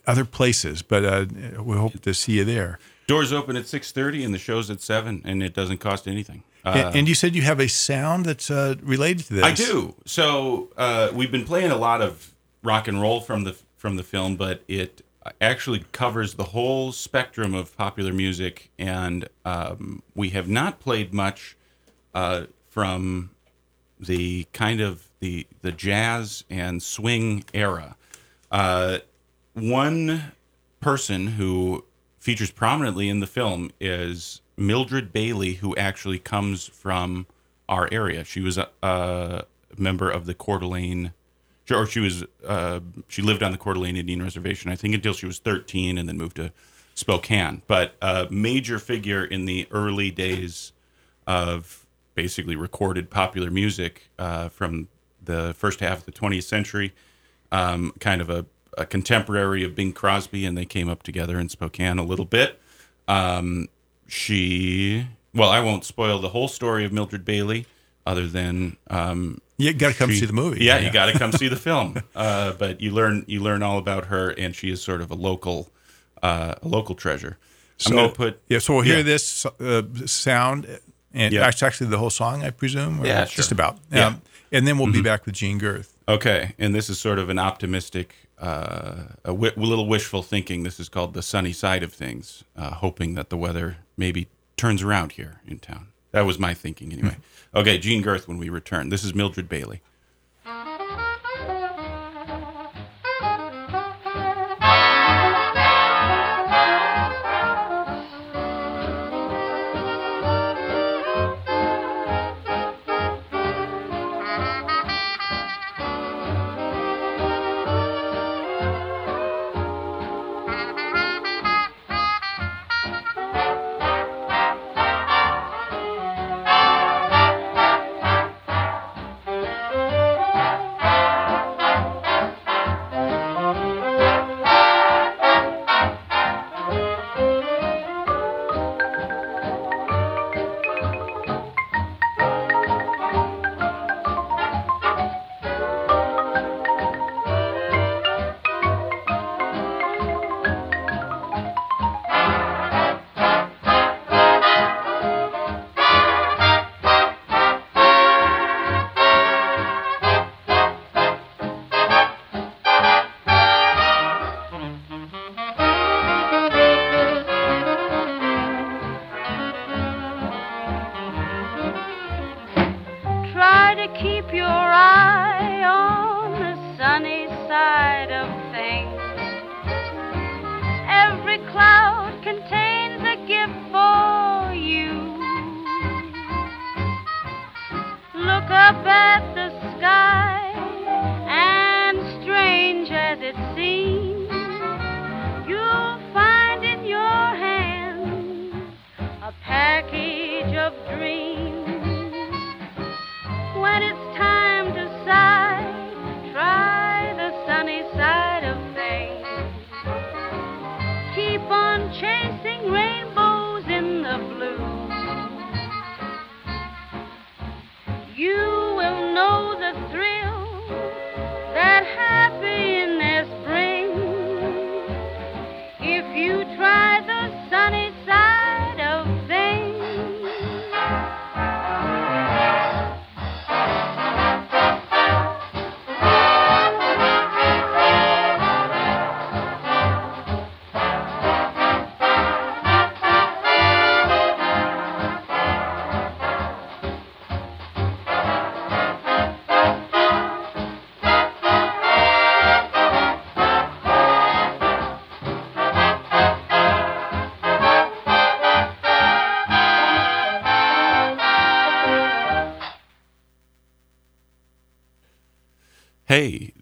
other 0.08 0.24
places. 0.24 0.82
But 0.82 1.04
uh, 1.04 1.26
we 1.62 1.76
hope 1.76 2.00
to 2.00 2.12
see 2.12 2.38
you 2.38 2.44
there. 2.44 2.80
doors 3.06 3.32
open 3.32 3.54
at 3.54 3.68
six 3.68 3.92
thirty, 3.92 4.24
and 4.24 4.34
the 4.34 4.38
show's 4.38 4.70
at 4.70 4.80
seven, 4.80 5.22
and 5.24 5.40
it 5.40 5.54
doesn't 5.54 5.78
cost 5.78 6.08
anything. 6.08 6.42
Uh, 6.66 6.90
and, 6.94 7.08
you 7.08 7.14
said 7.14 7.36
you 7.36 7.42
have 7.42 7.60
a 7.60 7.68
sound 7.68 8.26
that's 8.26 8.50
uh, 8.50 8.74
related 8.82 9.24
to 9.24 9.34
this. 9.34 9.44
I 9.44 9.52
do. 9.52 9.94
So 10.04 10.70
uh, 10.76 11.10
we've 11.14 11.30
been 11.30 11.44
playing 11.44 11.70
a 11.70 11.76
lot 11.76 12.02
of 12.02 12.34
rock 12.64 12.88
and 12.88 13.00
roll 13.00 13.20
from 13.20 13.44
the 13.44 13.56
from 13.76 13.96
the 13.96 14.02
film, 14.02 14.36
but 14.36 14.62
it 14.66 15.02
actually 15.40 15.84
covers 15.92 16.34
the 16.34 16.44
whole 16.44 16.90
spectrum 16.90 17.54
of 17.54 17.76
popular 17.76 18.12
music, 18.12 18.70
and 18.78 19.28
um, 19.44 20.02
we 20.16 20.30
have 20.30 20.48
not 20.48 20.80
played 20.80 21.14
much 21.14 21.56
uh, 22.14 22.46
from 22.68 23.30
the 24.00 24.44
kind 24.52 24.80
of 24.80 25.08
the 25.20 25.46
the 25.62 25.70
jazz 25.70 26.42
and 26.50 26.82
swing 26.82 27.44
era. 27.54 27.96
Uh, 28.50 28.98
one 29.54 30.32
person 30.80 31.28
who 31.28 31.84
features 32.18 32.50
prominently 32.50 33.08
in 33.08 33.20
the 33.20 33.26
film 33.26 33.70
is 33.80 34.40
Mildred 34.56 35.12
Bailey, 35.12 35.54
who 35.54 35.76
actually 35.76 36.18
comes 36.18 36.66
from 36.66 37.26
our 37.68 37.88
area. 37.92 38.24
She 38.24 38.40
was 38.40 38.58
a, 38.58 38.68
a 38.82 39.44
member 39.76 40.10
of 40.10 40.26
the 40.26 40.34
Coeur 40.34 40.58
d'Alene, 40.58 41.12
or 41.70 41.86
she 41.86 42.00
was 42.00 42.24
uh, 42.46 42.80
she 43.08 43.22
lived 43.22 43.42
on 43.42 43.52
the 43.52 43.58
Coeur 43.58 43.74
d'Alene 43.74 43.96
Indian 43.96 44.22
Reservation, 44.22 44.70
I 44.70 44.76
think, 44.76 44.94
until 44.94 45.12
she 45.12 45.26
was 45.26 45.38
13, 45.38 45.98
and 45.98 46.08
then 46.08 46.16
moved 46.16 46.36
to 46.36 46.52
Spokane. 46.94 47.62
But 47.66 47.94
a 48.00 48.28
major 48.30 48.78
figure 48.78 49.24
in 49.24 49.44
the 49.44 49.66
early 49.70 50.10
days 50.10 50.72
of 51.26 51.86
basically 52.14 52.56
recorded 52.56 53.10
popular 53.10 53.50
music 53.50 54.08
uh, 54.18 54.48
from 54.48 54.88
the 55.22 55.54
first 55.56 55.80
half 55.80 55.98
of 55.98 56.04
the 56.06 56.12
20th 56.12 56.44
century, 56.44 56.94
um, 57.52 57.92
kind 58.00 58.20
of 58.20 58.30
a, 58.30 58.46
a 58.78 58.86
contemporary 58.86 59.64
of 59.64 59.74
Bing 59.74 59.92
Crosby, 59.92 60.46
and 60.46 60.56
they 60.56 60.64
came 60.64 60.88
up 60.88 61.02
together 61.02 61.38
in 61.38 61.48
Spokane 61.48 61.98
a 61.98 62.04
little 62.04 62.24
bit. 62.24 62.60
Um, 63.08 63.68
she, 64.08 65.06
well, 65.34 65.50
I 65.50 65.60
won't 65.60 65.84
spoil 65.84 66.18
the 66.20 66.28
whole 66.30 66.48
story 66.48 66.84
of 66.84 66.92
Mildred 66.92 67.24
Bailey, 67.24 67.66
other 68.06 68.26
than 68.26 68.76
um, 68.88 69.40
You 69.58 69.72
got 69.72 69.88
to 69.92 69.94
come 69.94 70.10
she- 70.10 70.20
see 70.20 70.26
the 70.26 70.32
movie. 70.32 70.64
Yeah, 70.64 70.78
you 70.78 70.92
got 70.92 71.06
to 71.06 71.18
come 71.18 71.32
see 71.32 71.48
the 71.48 71.56
film. 71.68 72.02
Uh, 72.14 72.52
but 72.52 72.80
you 72.80 72.90
learn 72.92 73.24
you 73.26 73.40
learn 73.40 73.62
all 73.62 73.78
about 73.78 74.06
her, 74.06 74.30
and 74.30 74.54
she 74.54 74.70
is 74.70 74.80
sort 74.82 75.00
of 75.00 75.10
a 75.10 75.14
local 75.14 75.68
uh, 76.22 76.54
a 76.62 76.68
local 76.68 76.94
treasure. 76.94 77.36
To 77.78 78.08
put 78.08 78.40
Yeah, 78.48 78.58
so 78.60 78.74
we'll 78.74 78.82
hear 78.84 78.96
Yeah. 78.98 79.02
this 79.02 79.44
uh, 79.44 79.82
sound, 80.06 80.66
and 81.12 81.34
Yeah. 81.34 81.46
actually 81.46 81.88
the 81.88 81.98
whole 81.98 82.10
song, 82.10 82.42
I 82.42 82.50
presume. 82.50 83.00
or 83.02 83.06
Yeah, 83.06 83.24
just 83.26 83.52
about. 83.52 83.78
Yeah. 83.92 84.06
Um, 84.06 84.22
and 84.52 84.66
then 84.66 84.78
we'll 84.78 84.92
be 84.92 85.02
back 85.02 85.26
with 85.26 85.34
Gene 85.34 85.58
Girth. 85.58 85.92
Okay, 86.08 86.54
and 86.58 86.74
this 86.74 86.88
is 86.88 86.98
sort 87.00 87.18
of 87.18 87.28
an 87.28 87.38
optimistic, 87.38 88.14
uh, 88.40 89.02
a 89.24 89.32
little 89.32 89.86
wishful 89.88 90.22
thinking. 90.22 90.62
This 90.62 90.78
is 90.80 90.88
called 90.88 91.12
the 91.14 91.22
sunny 91.22 91.52
side 91.52 91.82
of 91.82 91.92
things, 91.92 92.44
uh, 92.56 92.70
hoping 92.70 93.14
that 93.14 93.28
the 93.28 93.36
weather 93.36 93.78
maybe 93.96 94.28
turns 94.56 94.82
around 94.82 95.12
here 95.12 95.40
in 95.46 95.58
town. 95.58 95.88
That 96.12 96.22
was 96.22 96.38
my 96.38 96.54
thinking 96.54 96.92
anyway. 96.92 97.16
Hmm. 97.52 97.58
okay, 97.58 97.78
Gene 97.78 98.02
Girth 98.02 98.26
when 98.26 98.38
we 98.38 98.48
return. 98.48 98.88
This 98.88 99.04
is 99.04 99.14
Mildred 99.14 99.48
Bailey. 99.48 99.82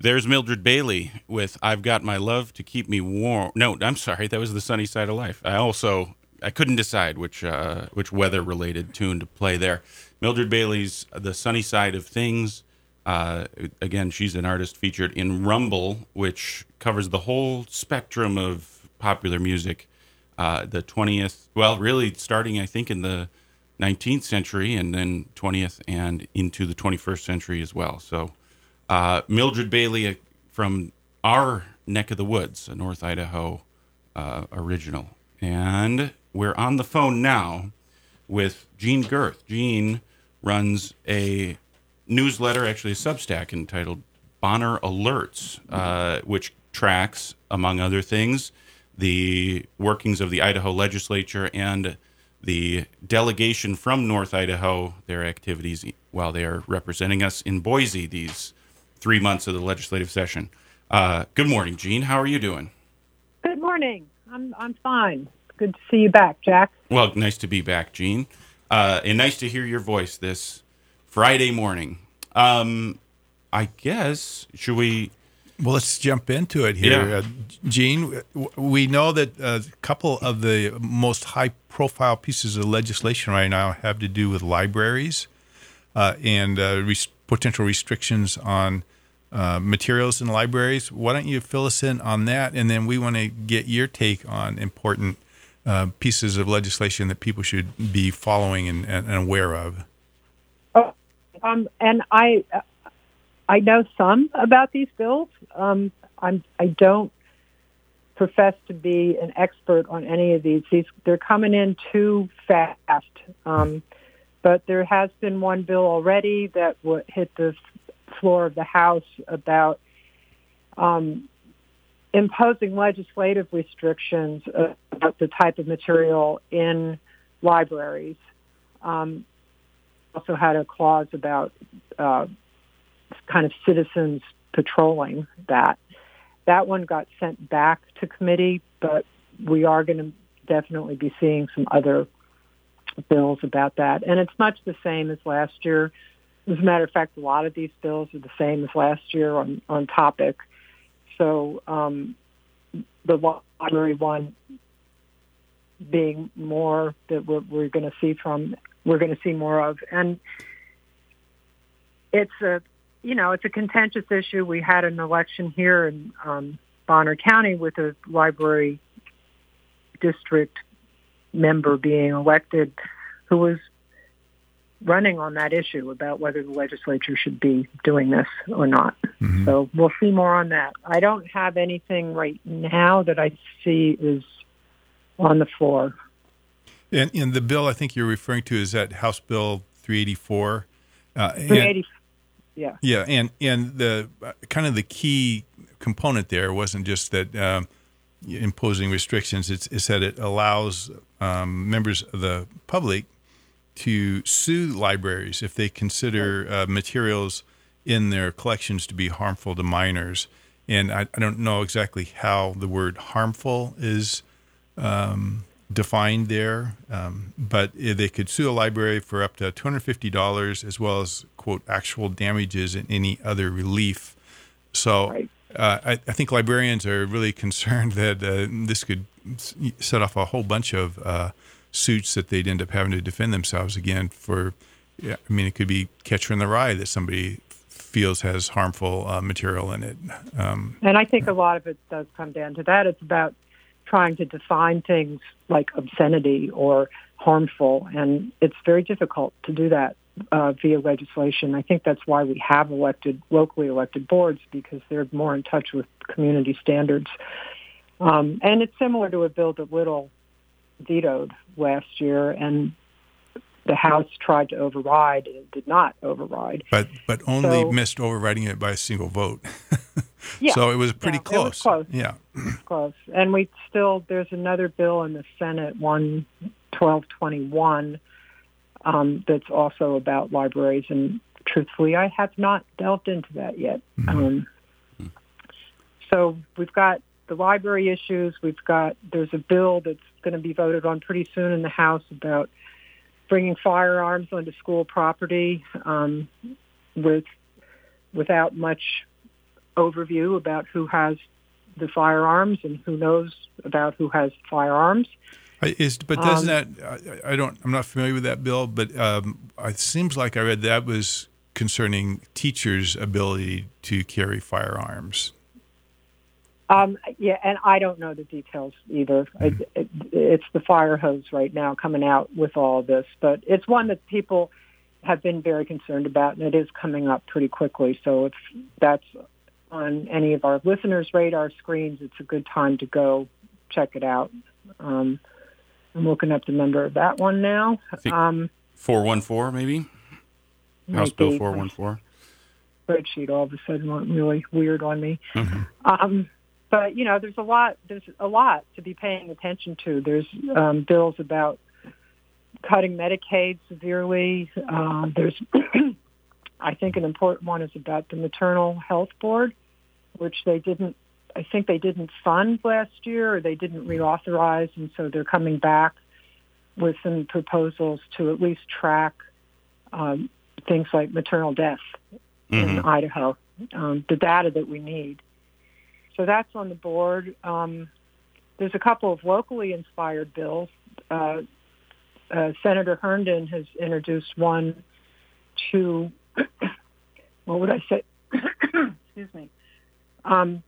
There's 0.04 0.26
Mildred 0.26 0.62
Bailey 0.62 1.12
with 1.26 1.56
I've 1.62 1.80
Got 1.80 2.04
My 2.04 2.18
Love 2.18 2.52
to 2.54 2.62
Keep 2.62 2.90
Me 2.90 3.00
Warm. 3.00 3.52
No, 3.54 3.78
I'm 3.80 3.96
sorry, 3.96 4.28
that 4.28 4.38
was 4.38 4.52
The 4.52 4.60
Sunny 4.60 4.84
Side 4.84 5.08
of 5.08 5.16
Life. 5.16 5.40
I 5.42 5.56
also 5.56 6.14
I 6.42 6.50
couldn't 6.50 6.76
decide 6.76 7.16
which 7.16 7.42
uh, 7.42 7.86
which 7.94 8.12
weather 8.12 8.42
related 8.42 8.92
tune 8.92 9.18
to 9.20 9.26
play 9.26 9.56
there. 9.56 9.82
Mildred 10.20 10.50
Bailey's 10.50 11.06
The 11.10 11.32
Sunny 11.32 11.62
Side 11.62 11.94
of 11.94 12.06
Things. 12.06 12.64
Uh, 13.06 13.46
again, 13.80 14.10
she's 14.10 14.34
an 14.34 14.44
artist 14.44 14.76
featured 14.76 15.12
in 15.14 15.42
Rumble, 15.42 16.00
which 16.12 16.66
covers 16.78 17.08
the 17.08 17.20
whole 17.20 17.64
spectrum 17.70 18.36
of 18.36 18.88
popular 18.98 19.38
music. 19.38 19.88
Uh, 20.36 20.66
the 20.66 20.82
20th, 20.82 21.46
well, 21.54 21.78
really 21.78 22.12
starting, 22.14 22.58
I 22.58 22.66
think, 22.66 22.90
in 22.90 23.02
the 23.02 23.28
19th 23.80 24.22
century 24.22 24.74
and 24.74 24.94
then 24.94 25.26
20th 25.36 25.80
and 25.86 26.26
into 26.34 26.66
the 26.66 26.74
21st 26.74 27.20
century 27.20 27.62
as 27.62 27.74
well. 27.74 27.98
So, 27.98 28.32
uh, 28.88 29.22
Mildred 29.28 29.70
Bailey 29.70 30.06
uh, 30.06 30.14
from 30.50 30.92
our 31.22 31.66
neck 31.86 32.10
of 32.10 32.16
the 32.16 32.24
woods, 32.24 32.68
a 32.68 32.74
North 32.74 33.02
Idaho 33.02 33.62
uh, 34.14 34.44
original. 34.52 35.10
And 35.40 36.12
we're 36.32 36.54
on 36.54 36.76
the 36.76 36.84
phone 36.84 37.20
now 37.20 37.72
with 38.28 38.66
Gene 38.78 39.02
Girth. 39.02 39.46
Gene 39.46 40.00
runs 40.42 40.94
a 41.08 41.58
newsletter, 42.06 42.66
actually 42.66 42.92
a 42.92 42.96
Substack 42.96 43.52
entitled 43.52 44.02
Bonner 44.40 44.78
Alerts, 44.78 45.60
uh, 45.70 46.20
which 46.24 46.54
tracks, 46.72 47.34
among 47.50 47.80
other 47.80 48.02
things, 48.02 48.52
the 48.96 49.64
workings 49.78 50.20
of 50.20 50.30
the 50.30 50.42
Idaho 50.42 50.70
legislature 50.70 51.50
and 51.54 51.96
the 52.42 52.84
delegation 53.04 53.74
from 53.74 54.06
North 54.06 54.34
Idaho, 54.34 54.94
their 55.06 55.24
activities 55.24 55.84
while 56.10 56.30
they 56.30 56.44
are 56.44 56.62
representing 56.66 57.22
us 57.22 57.40
in 57.42 57.60
Boise 57.60 58.06
these 58.06 58.52
three 59.04 59.20
months 59.20 59.46
of 59.46 59.52
the 59.52 59.60
legislative 59.60 60.10
session. 60.10 60.48
Uh, 60.90 61.26
good 61.34 61.46
morning, 61.46 61.76
Gene. 61.76 62.02
How 62.02 62.18
are 62.18 62.26
you 62.26 62.38
doing? 62.38 62.70
Good 63.42 63.60
morning. 63.60 64.08
I'm 64.32 64.54
I'm 64.58 64.72
fine. 64.82 65.28
Good 65.58 65.74
to 65.74 65.80
see 65.90 65.98
you 65.98 66.10
back, 66.10 66.40
Jack. 66.40 66.72
Well, 66.88 67.12
nice 67.14 67.36
to 67.38 67.46
be 67.46 67.60
back, 67.60 67.92
Gene, 67.92 68.26
uh, 68.70 69.02
and 69.04 69.18
nice 69.18 69.36
to 69.40 69.48
hear 69.48 69.66
your 69.66 69.80
voice 69.80 70.16
this 70.16 70.62
Friday 71.06 71.50
morning. 71.50 71.98
Um, 72.34 72.98
I 73.52 73.68
guess 73.76 74.46
should 74.54 74.76
we? 74.76 75.10
Well, 75.62 75.74
let's 75.74 75.98
jump 75.98 76.30
into 76.30 76.64
it 76.64 76.78
here. 76.78 77.06
Yeah. 77.06 77.16
Uh, 77.18 77.22
Gene, 77.68 78.22
we 78.56 78.86
know 78.86 79.12
that 79.12 79.38
a 79.38 79.64
couple 79.82 80.18
of 80.20 80.40
the 80.40 80.76
most 80.80 81.24
high 81.24 81.50
profile 81.68 82.16
pieces 82.16 82.56
of 82.56 82.64
legislation 82.64 83.34
right 83.34 83.48
now 83.48 83.72
have 83.72 83.98
to 83.98 84.08
do 84.08 84.30
with 84.30 84.40
libraries 84.40 85.28
uh, 85.94 86.14
and 86.22 86.58
uh, 86.58 86.82
res- 86.82 87.08
potential 87.26 87.66
restrictions 87.66 88.38
on 88.38 88.82
uh, 89.34 89.58
materials 89.60 90.20
in 90.20 90.28
libraries. 90.28 90.92
Why 90.92 91.12
don't 91.12 91.26
you 91.26 91.40
fill 91.40 91.66
us 91.66 91.82
in 91.82 92.00
on 92.00 92.24
that? 92.26 92.54
And 92.54 92.70
then 92.70 92.86
we 92.86 92.98
want 92.98 93.16
to 93.16 93.28
get 93.28 93.66
your 93.66 93.88
take 93.88 94.26
on 94.28 94.58
important 94.58 95.18
uh, 95.66 95.88
pieces 95.98 96.36
of 96.36 96.46
legislation 96.46 97.08
that 97.08 97.20
people 97.20 97.42
should 97.42 97.92
be 97.92 98.10
following 98.10 98.68
and, 98.68 98.84
and, 98.84 99.06
and 99.06 99.16
aware 99.16 99.54
of. 99.54 99.84
Oh, 100.74 100.94
um, 101.42 101.68
and 101.80 102.02
I 102.10 102.44
I 103.48 103.60
know 103.60 103.84
some 103.98 104.30
about 104.34 104.72
these 104.72 104.88
bills. 104.96 105.28
Um, 105.54 105.90
I'm 106.18 106.44
I 106.58 106.68
don't 106.68 107.10
profess 108.14 108.54
to 108.68 108.74
be 108.74 109.16
an 109.20 109.32
expert 109.36 109.88
on 109.88 110.04
any 110.04 110.34
of 110.34 110.42
these. 110.42 110.62
These 110.70 110.86
they're 111.04 111.18
coming 111.18 111.54
in 111.54 111.76
too 111.92 112.28
fast. 112.46 113.06
Um, 113.44 113.82
but 114.42 114.66
there 114.66 114.84
has 114.84 115.10
been 115.20 115.40
one 115.40 115.62
bill 115.62 115.86
already 115.86 116.48
that 116.48 116.80
w- 116.82 117.02
hit 117.08 117.34
the 117.36 117.54
floor 118.20 118.46
of 118.46 118.54
the 118.54 118.64
House 118.64 119.04
about 119.28 119.80
um, 120.76 121.28
imposing 122.12 122.76
legislative 122.76 123.48
restrictions 123.52 124.42
uh, 124.48 124.74
about 124.92 125.18
the 125.18 125.28
type 125.28 125.58
of 125.58 125.66
material 125.66 126.40
in 126.50 126.98
libraries. 127.42 128.16
Um, 128.82 129.24
also 130.14 130.36
had 130.36 130.56
a 130.56 130.64
clause 130.64 131.08
about 131.12 131.52
uh, 131.98 132.26
kind 133.26 133.46
of 133.46 133.52
citizens 133.66 134.22
patrolling 134.52 135.26
that. 135.48 135.78
That 136.46 136.66
one 136.66 136.82
got 136.82 137.08
sent 137.18 137.48
back 137.48 137.80
to 138.00 138.06
committee, 138.06 138.60
but 138.80 139.06
we 139.42 139.64
are 139.64 139.82
going 139.82 139.98
to 139.98 140.12
definitely 140.46 140.94
be 140.94 141.12
seeing 141.18 141.48
some 141.54 141.66
other 141.70 142.06
bills 143.08 143.38
about 143.42 143.76
that. 143.76 144.06
And 144.06 144.20
it's 144.20 144.32
much 144.38 144.58
the 144.64 144.76
same 144.84 145.10
as 145.10 145.18
last 145.24 145.52
year. 145.64 145.90
As 146.46 146.58
a 146.58 146.62
matter 146.62 146.84
of 146.84 146.90
fact, 146.90 147.16
a 147.16 147.20
lot 147.20 147.46
of 147.46 147.54
these 147.54 147.70
bills 147.82 148.08
are 148.14 148.18
the 148.18 148.30
same 148.38 148.64
as 148.64 148.70
last 148.74 149.14
year 149.14 149.34
on, 149.34 149.62
on 149.68 149.86
topic. 149.86 150.36
So 151.16 151.62
um, 151.66 152.16
the 153.04 153.40
library 153.60 153.94
one 153.94 154.34
being 155.90 156.30
more 156.36 156.94
that 157.08 157.24
we're, 157.26 157.40
we're 157.40 157.68
going 157.68 157.90
to 157.90 157.96
see 158.00 158.14
from, 158.14 158.56
we're 158.84 158.98
going 158.98 159.14
to 159.14 159.20
see 159.22 159.32
more 159.32 159.60
of. 159.60 159.78
And 159.90 160.20
it's 162.12 162.32
a, 162.42 162.60
you 163.02 163.14
know, 163.14 163.32
it's 163.32 163.44
a 163.44 163.50
contentious 163.50 164.04
issue. 164.10 164.44
We 164.44 164.60
had 164.60 164.84
an 164.84 165.00
election 165.00 165.50
here 165.50 165.88
in 165.88 166.12
um, 166.24 166.58
Bonner 166.86 167.16
County 167.16 167.54
with 167.54 167.78
a 167.78 167.96
library 168.06 168.80
district 170.00 170.58
member 171.32 171.76
being 171.76 172.10
elected 172.10 172.72
who 173.26 173.38
was 173.38 173.58
running 174.84 175.18
on 175.18 175.34
that 175.34 175.52
issue 175.52 175.90
about 175.90 176.20
whether 176.20 176.42
the 176.42 176.50
legislature 176.50 177.16
should 177.16 177.40
be 177.40 177.66
doing 177.82 178.10
this 178.10 178.26
or 178.48 178.66
not. 178.66 178.94
So 179.44 179.70
we'll 179.74 179.92
see 180.00 180.10
more 180.10 180.34
on 180.34 180.50
that. 180.50 180.74
I 180.84 181.00
don't 181.00 181.26
have 181.30 181.56
anything 181.56 182.14
right 182.14 182.38
now 182.44 183.02
that 183.02 183.18
I 183.18 183.32
see 183.64 183.96
is 183.98 184.22
on 185.18 185.38
the 185.38 185.46
floor. 185.46 185.94
And, 186.92 187.10
and 187.14 187.32
the 187.32 187.40
bill 187.40 187.66
I 187.66 187.72
think 187.72 187.96
you're 187.96 188.06
referring 188.06 188.42
to 188.44 188.56
is 188.56 188.72
that 188.72 188.94
House 188.94 189.20
Bill 189.20 189.62
384. 189.82 190.66
Uh, 191.16 191.32
and- 191.36 191.48
380, 191.48 191.86
yeah. 192.54 192.76
Yeah, 192.82 193.04
and 193.08 193.30
and 193.40 193.78
the 193.78 194.08
uh, 194.22 194.32
kind 194.48 194.66
of 194.66 194.74
the 194.74 194.82
key 194.82 195.44
component 195.80 196.28
there 196.28 196.52
wasn't 196.52 196.86
just 196.86 197.10
that 197.10 197.34
um, 197.34 197.66
imposing 198.26 198.90
restrictions; 198.90 199.50
it's, 199.50 199.66
it's 199.68 199.88
that 199.88 200.02
it 200.02 200.18
allows 200.18 200.90
um, 201.20 201.68
members 201.68 202.02
of 202.02 202.20
the 202.20 202.46
public 202.66 203.06
to 203.76 204.24
sue 204.24 204.66
libraries 204.68 205.42
if 205.42 205.54
they 205.54 205.68
consider 205.68 206.46
uh, 206.48 206.66
materials 206.68 207.42
in 207.84 208.10
their 208.10 208.32
collections 208.32 208.86
to 208.86 208.94
be 208.94 209.08
harmful 209.08 209.54
to 209.54 209.62
minors. 209.62 210.26
And 210.68 210.92
I, 210.92 211.06
I 211.14 211.20
don't 211.20 211.38
know 211.38 211.62
exactly 211.62 212.04
how 212.04 212.54
the 212.56 212.68
word 212.68 212.96
"harmful" 212.96 213.74
is 213.78 214.22
um, 214.78 215.44
defined 215.72 216.28
there, 216.28 216.76
um, 216.90 217.32
but 217.36 217.72
they 217.74 218.08
could 218.08 218.28
sue 218.28 218.50
a 218.50 218.52
library 218.52 219.00
for 219.00 219.22
up 219.22 219.36
to 219.36 219.52
$250 219.52 220.64
as 220.64 220.80
well 220.80 221.00
as, 221.00 221.24
quote, 221.36 221.62
actual 221.68 222.08
damages 222.08 222.74
and 222.74 222.86
any 222.90 223.18
other 223.24 223.50
relief. 223.50 224.16
So 224.72 225.10
Right. 225.10 225.28
uh, 225.54 225.78
I, 225.84 225.92
I 225.92 226.12
think 226.12 226.32
librarians 226.32 226.86
are 226.86 227.06
really 227.06 227.32
concerned 227.44 227.92
that 227.92 228.22
uh, 228.22 228.46
this 228.66 228.84
could 228.84 229.04
set 229.78 230.02
off 230.02 230.16
a 230.16 230.26
whole 230.26 230.42
bunch 230.42 230.72
of 230.74 230.98
uh, 230.98 231.30
suits 231.74 232.14
that 232.14 232.28
they'd 232.28 232.46
end 232.46 232.62
up 232.62 232.70
having 232.70 232.92
to 232.92 233.00
defend 233.00 233.34
themselves 233.34 233.76
again 233.76 234.08
for. 234.08 234.54
Yeah, 234.96 235.16
I 235.28 235.32
mean, 235.32 235.46
it 235.46 235.56
could 235.56 235.66
be 235.66 235.88
catcher 236.04 236.32
in 236.32 236.38
the 236.38 236.46
rye 236.46 236.74
that 236.74 236.86
somebody 236.86 237.40
feels 237.68 238.20
has 238.20 238.48
harmful 238.48 239.06
uh, 239.08 239.20
material 239.20 239.72
in 239.72 239.82
it. 239.82 239.96
Um, 240.38 240.76
And 240.82 240.96
I 240.96 241.04
think 241.04 241.26
a 241.26 241.32
lot 241.32 241.56
of 241.56 241.66
it 241.66 241.76
does 241.90 242.06
come 242.16 242.30
down 242.30 242.54
to 242.54 242.62
that. 242.62 242.86
It's 242.86 243.02
about 243.02 243.34
trying 243.86 244.16
to 244.16 244.24
define 244.24 244.82
things 244.82 245.20
like 245.48 245.70
obscenity 245.74 246.50
or 246.50 246.90
harmful, 247.16 247.88
and 247.94 248.30
it's 248.40 248.56
very 248.64 248.82
difficult 248.82 249.34
to 249.44 249.52
do 249.52 249.68
that 249.68 249.96
uh, 250.30 250.52
via 250.52 250.78
legislation. 250.78 251.54
I 251.54 251.62
think 251.62 251.82
that's 251.82 252.06
why 252.06 252.22
we 252.22 252.40
have 252.46 252.70
elected 252.70 253.20
locally 253.30 253.66
elected 253.66 254.06
boards 254.06 254.40
because 254.52 254.80
they're 254.88 255.08
more 255.10 255.34
in 255.34 255.42
touch 255.42 255.72
with 255.72 255.86
community 256.06 256.56
standards. 256.60 257.06
Um, 258.00 258.38
and 258.42 258.62
it's 258.62 258.76
similar 258.78 259.10
to 259.10 259.24
a 259.24 259.28
bill 259.28 259.52
that 259.54 259.72
Little 259.72 260.10
vetoed 260.80 261.32
last 261.56 262.00
year, 262.00 262.30
and 262.30 262.72
the 263.66 263.74
House 263.74 264.08
tried 264.20 264.50
to 264.50 264.56
override 264.56 265.26
and 265.26 265.50
did 265.52 265.66
not 265.66 265.96
override. 266.02 266.64
but 266.70 266.88
but 267.06 267.22
only 267.26 267.62
So- 267.62 267.72
missed 267.72 267.98
overriding 268.00 268.42
it 268.44 268.58
by 268.58 268.70
a 268.72 268.76
single 268.76 269.08
vote. 269.08 269.40
Yeah. 270.40 270.54
so 270.54 270.70
it 270.70 270.76
was 270.76 270.90
pretty 270.94 271.18
Yeah, 271.30 271.40
it 271.40 271.44
was 271.44 271.60
close. 271.60 271.62
close. 271.62 271.86
Yeah. 271.90 272.14
close. 272.64 272.94
And 273.12 273.30
we 273.30 273.46
still 273.68 274.04
there's 274.08 274.26
another 274.30 274.68
bill 274.70 275.02
in 275.02 275.12
the 275.12 275.22
Senate, 275.38 275.76
one 275.76 276.24
twelve 276.72 277.06
twenty 277.08 277.44
one, 277.44 278.00
um, 278.86 279.22
that's 279.28 279.50
also 279.50 279.96
about 279.96 280.32
libraries. 280.32 280.86
And 280.88 281.20
truthfully, 281.44 281.94
I 281.94 282.08
have 282.16 282.30
not 282.38 282.64
delved 282.78 283.06
into 283.08 283.30
that 283.34 283.58
yet. 283.58 283.82
Um, 284.08 284.46
so 286.10 286.36
we've 286.56 286.72
got 286.72 287.02
the 287.26 287.34
library 287.34 287.88
issues. 287.90 288.34
We've 288.42 288.62
got 288.64 288.96
there's 289.12 289.32
a 289.32 289.38
bill 289.38 289.80
that's 289.80 289.98
going 290.24 290.32
to 290.32 290.40
be 290.40 290.52
voted 290.52 290.84
on 290.84 290.98
pretty 291.00 291.28
soon 291.34 291.52
in 291.52 291.62
the 291.62 291.68
House 291.68 292.02
about 292.10 292.50
bringing 293.28 293.54
firearms 293.62 294.28
onto 294.32 294.52
school 294.54 294.84
property 294.84 295.64
um, 295.84 296.28
with 296.96 297.24
without 298.12 298.56
much 298.56 298.82
overview 299.76 300.36
about 300.36 300.66
who 300.72 300.86
has 300.86 301.16
the 301.76 301.88
firearms 301.88 302.58
and 302.62 302.78
who 302.84 302.96
knows 302.96 303.34
about 303.64 303.94
who 303.94 304.08
has 304.08 304.30
firearms. 304.48 305.08
I- 305.62 305.74
Is 305.78 305.98
but 305.98 306.20
doesn't 306.20 306.48
Um, 306.48 306.74
that 306.78 307.20
I, 307.24 307.32
I 307.32 307.36
don't 307.36 307.58
I'm 307.64 307.70
not 307.70 307.84
familiar 307.84 308.14
with 308.14 308.24
that 308.24 308.42
bill, 308.42 308.66
but 308.66 308.96
um, 308.96 309.38
it 309.58 309.78
seems 309.78 310.16
like 310.16 310.36
I 310.36 310.40
read 310.40 310.62
that 310.62 310.84
was 310.84 311.28
concerning 311.54 312.20
teachers' 312.34 312.96
ability 312.96 313.66
to 313.82 314.04
carry 314.04 314.40
firearms. 314.40 315.32
Um, 316.68 316.98
yeah, 317.18 317.38
and 317.44 317.58
I 317.64 317.78
don't 317.78 317.98
know 317.98 318.14
the 318.14 318.24
details 318.24 318.72
either. 318.88 319.26
It, 319.40 319.68
it, 319.74 319.88
it's 320.12 320.44
the 320.52 320.60
fire 320.60 320.96
hose 320.96 321.24
right 321.32 321.52
now 321.52 321.74
coming 321.74 322.02
out 322.02 322.34
with 322.34 322.56
all 322.56 322.82
this, 322.82 323.04
but 323.20 323.40
it's 323.46 323.68
one 323.68 323.88
that 323.88 324.04
people 324.06 324.50
have 325.02 325.22
been 325.22 325.42
very 325.42 325.66
concerned 325.66 326.06
about, 326.06 326.36
and 326.36 326.42
it 326.42 326.54
is 326.54 326.68
coming 326.70 327.08
up 327.08 327.26
pretty 327.26 327.48
quickly. 327.48 328.00
So 328.02 328.26
if 328.26 328.32
that's 328.80 329.04
on 329.70 330.08
any 330.08 330.32
of 330.32 330.44
our 330.44 330.60
listeners' 330.64 331.08
radar 331.12 331.50
screens, 331.58 331.98
it's 332.00 332.18
a 332.18 332.22
good 332.22 332.46
time 332.46 332.78
to 332.78 332.86
go 332.86 333.28
check 333.68 333.90
it 333.94 334.02
out. 334.04 334.30
Um, 334.80 335.20
I'm 335.94 336.08
looking 336.08 336.32
up 336.32 336.46
the 336.46 336.52
number 336.52 336.84
of 336.84 336.94
that 336.94 337.18
one 337.18 337.42
now. 337.42 337.78
Um, 338.10 338.48
414 338.74 339.54
maybe? 339.54 339.86
House 340.92 341.10
Bill 341.10 341.38
414. 341.38 341.98
spreadsheet 342.88 343.30
all 343.30 343.44
of 343.44 343.52
a 343.52 343.56
sudden 343.66 343.90
went 343.90 344.10
really 344.10 344.44
weird 344.52 344.82
on 344.82 345.00
me. 345.00 345.18
Mhm. 345.34 345.66
Um, 345.84 346.28
but 346.74 346.96
you 346.96 347.04
know, 347.04 347.20
there's 347.20 347.38
a 347.38 347.42
lot. 347.42 347.76
There's 347.88 348.02
a 348.18 348.26
lot 348.26 348.64
to 348.74 348.82
be 348.82 348.94
paying 348.94 349.30
attention 349.30 349.76
to. 349.84 350.00
There's 350.00 350.26
um, 350.56 350.82
bills 350.82 351.14
about 351.18 351.60
cutting 352.62 352.96
Medicaid 352.96 353.60
severely. 353.68 354.50
Uh, 354.56 355.06
there's, 355.14 355.40
I 356.60 356.74
think, 356.74 356.96
an 356.96 357.04
important 357.04 357.44
one 357.44 357.62
is 357.62 357.70
about 357.76 358.08
the 358.08 358.16
maternal 358.16 358.74
health 358.76 359.10
board, 359.20 359.54
which 360.18 360.34
they 360.44 360.58
didn't. 360.58 360.96
I 361.36 361.46
think 361.50 361.68
they 361.68 361.78
didn't 361.78 362.10
fund 362.24 362.58
last 362.64 362.90
year, 363.04 363.36
or 363.36 363.40
they 363.40 363.54
didn't 363.54 363.86
reauthorize, 363.86 364.70
and 364.76 364.90
so 364.96 365.08
they're 365.08 365.22
coming 365.22 365.58
back 365.58 365.94
with 366.76 366.96
some 367.04 367.26
proposals 367.26 368.00
to 368.16 368.32
at 368.32 368.40
least 368.40 368.62
track 368.68 369.14
um, 369.92 370.28
things 370.66 370.88
like 370.92 371.12
maternal 371.12 371.54
death 371.54 371.78
in 372.50 372.68
Mhm. 372.68 372.84
Idaho, 372.84 373.36
um, 373.72 374.04
the 374.08 374.16
data 374.16 374.50
that 374.50 374.68
we 374.68 374.80
need. 374.80 375.22
So 376.16 376.24
that's 376.26 376.48
on 376.54 376.68
the 376.68 376.74
board. 376.74 377.34
Um, 377.42 377.88
there's 378.58 378.74
a 378.74 378.78
couple 378.78 379.12
of 379.12 379.24
locally 379.24 379.72
inspired 379.72 380.32
bills. 380.32 380.68
Uh, 381.10 381.42
uh, 382.30 382.52
Senator 382.62 382.96
Herndon 383.00 383.46
has 383.48 383.64
introduced 383.78 384.36
one 384.36 384.84
to, 385.72 386.10
what 387.44 387.60
would 387.60 387.70
I 387.70 387.82
say? 387.88 388.02
Excuse 388.32 389.34
me. 389.34 389.50
Um, 390.24 390.62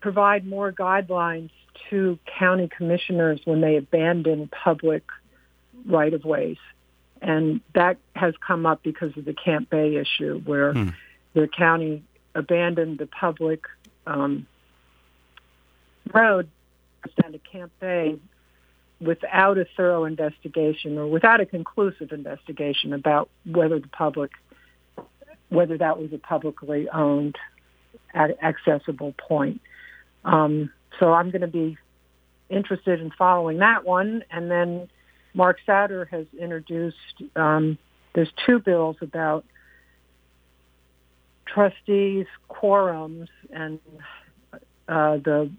provide 0.00 0.46
more 0.46 0.70
guidelines 0.70 1.50
to 1.90 2.18
county 2.38 2.68
commissioners 2.74 3.40
when 3.44 3.60
they 3.60 3.76
abandon 3.76 4.48
public 4.48 5.02
right 5.86 6.12
of 6.12 6.24
ways. 6.24 6.58
And 7.22 7.60
that 7.74 7.96
has 8.14 8.34
come 8.46 8.66
up 8.66 8.82
because 8.82 9.16
of 9.16 9.24
the 9.24 9.34
Camp 9.34 9.70
Bay 9.70 9.96
issue, 9.96 10.40
where 10.44 10.72
Hmm. 10.72 10.88
the 11.34 11.48
county 11.48 12.02
abandoned 12.34 12.98
the 12.98 13.06
public 13.06 13.64
um, 14.06 14.46
road 16.12 16.48
down 17.20 17.32
to 17.32 17.38
Camp 17.38 17.72
Bay 17.80 18.18
without 19.00 19.58
a 19.58 19.66
thorough 19.76 20.04
investigation 20.04 20.98
or 20.98 21.06
without 21.06 21.40
a 21.40 21.46
conclusive 21.46 22.12
investigation 22.12 22.92
about 22.92 23.28
whether 23.44 23.78
the 23.78 23.88
public, 23.88 24.30
whether 25.48 25.76
that 25.78 25.98
was 25.98 26.12
a 26.12 26.18
publicly 26.18 26.88
owned, 26.88 27.36
accessible 28.14 29.14
point. 29.18 29.60
Um, 30.24 30.72
so 30.98 31.12
I'm 31.12 31.30
going 31.30 31.42
to 31.42 31.48
be 31.48 31.76
interested 32.48 33.00
in 33.00 33.10
following 33.10 33.58
that 33.58 33.84
one, 33.84 34.24
and 34.30 34.50
then 34.50 34.88
Mark 35.34 35.58
Sauter 35.66 36.06
has 36.06 36.26
introduced. 36.38 37.22
Um, 37.34 37.78
there's 38.14 38.32
two 38.46 38.58
bills 38.58 38.96
about 39.02 39.44
trustees 41.46 42.26
quorums 42.50 43.28
and 43.50 43.80
uh, 44.88 45.16
the 45.16 45.50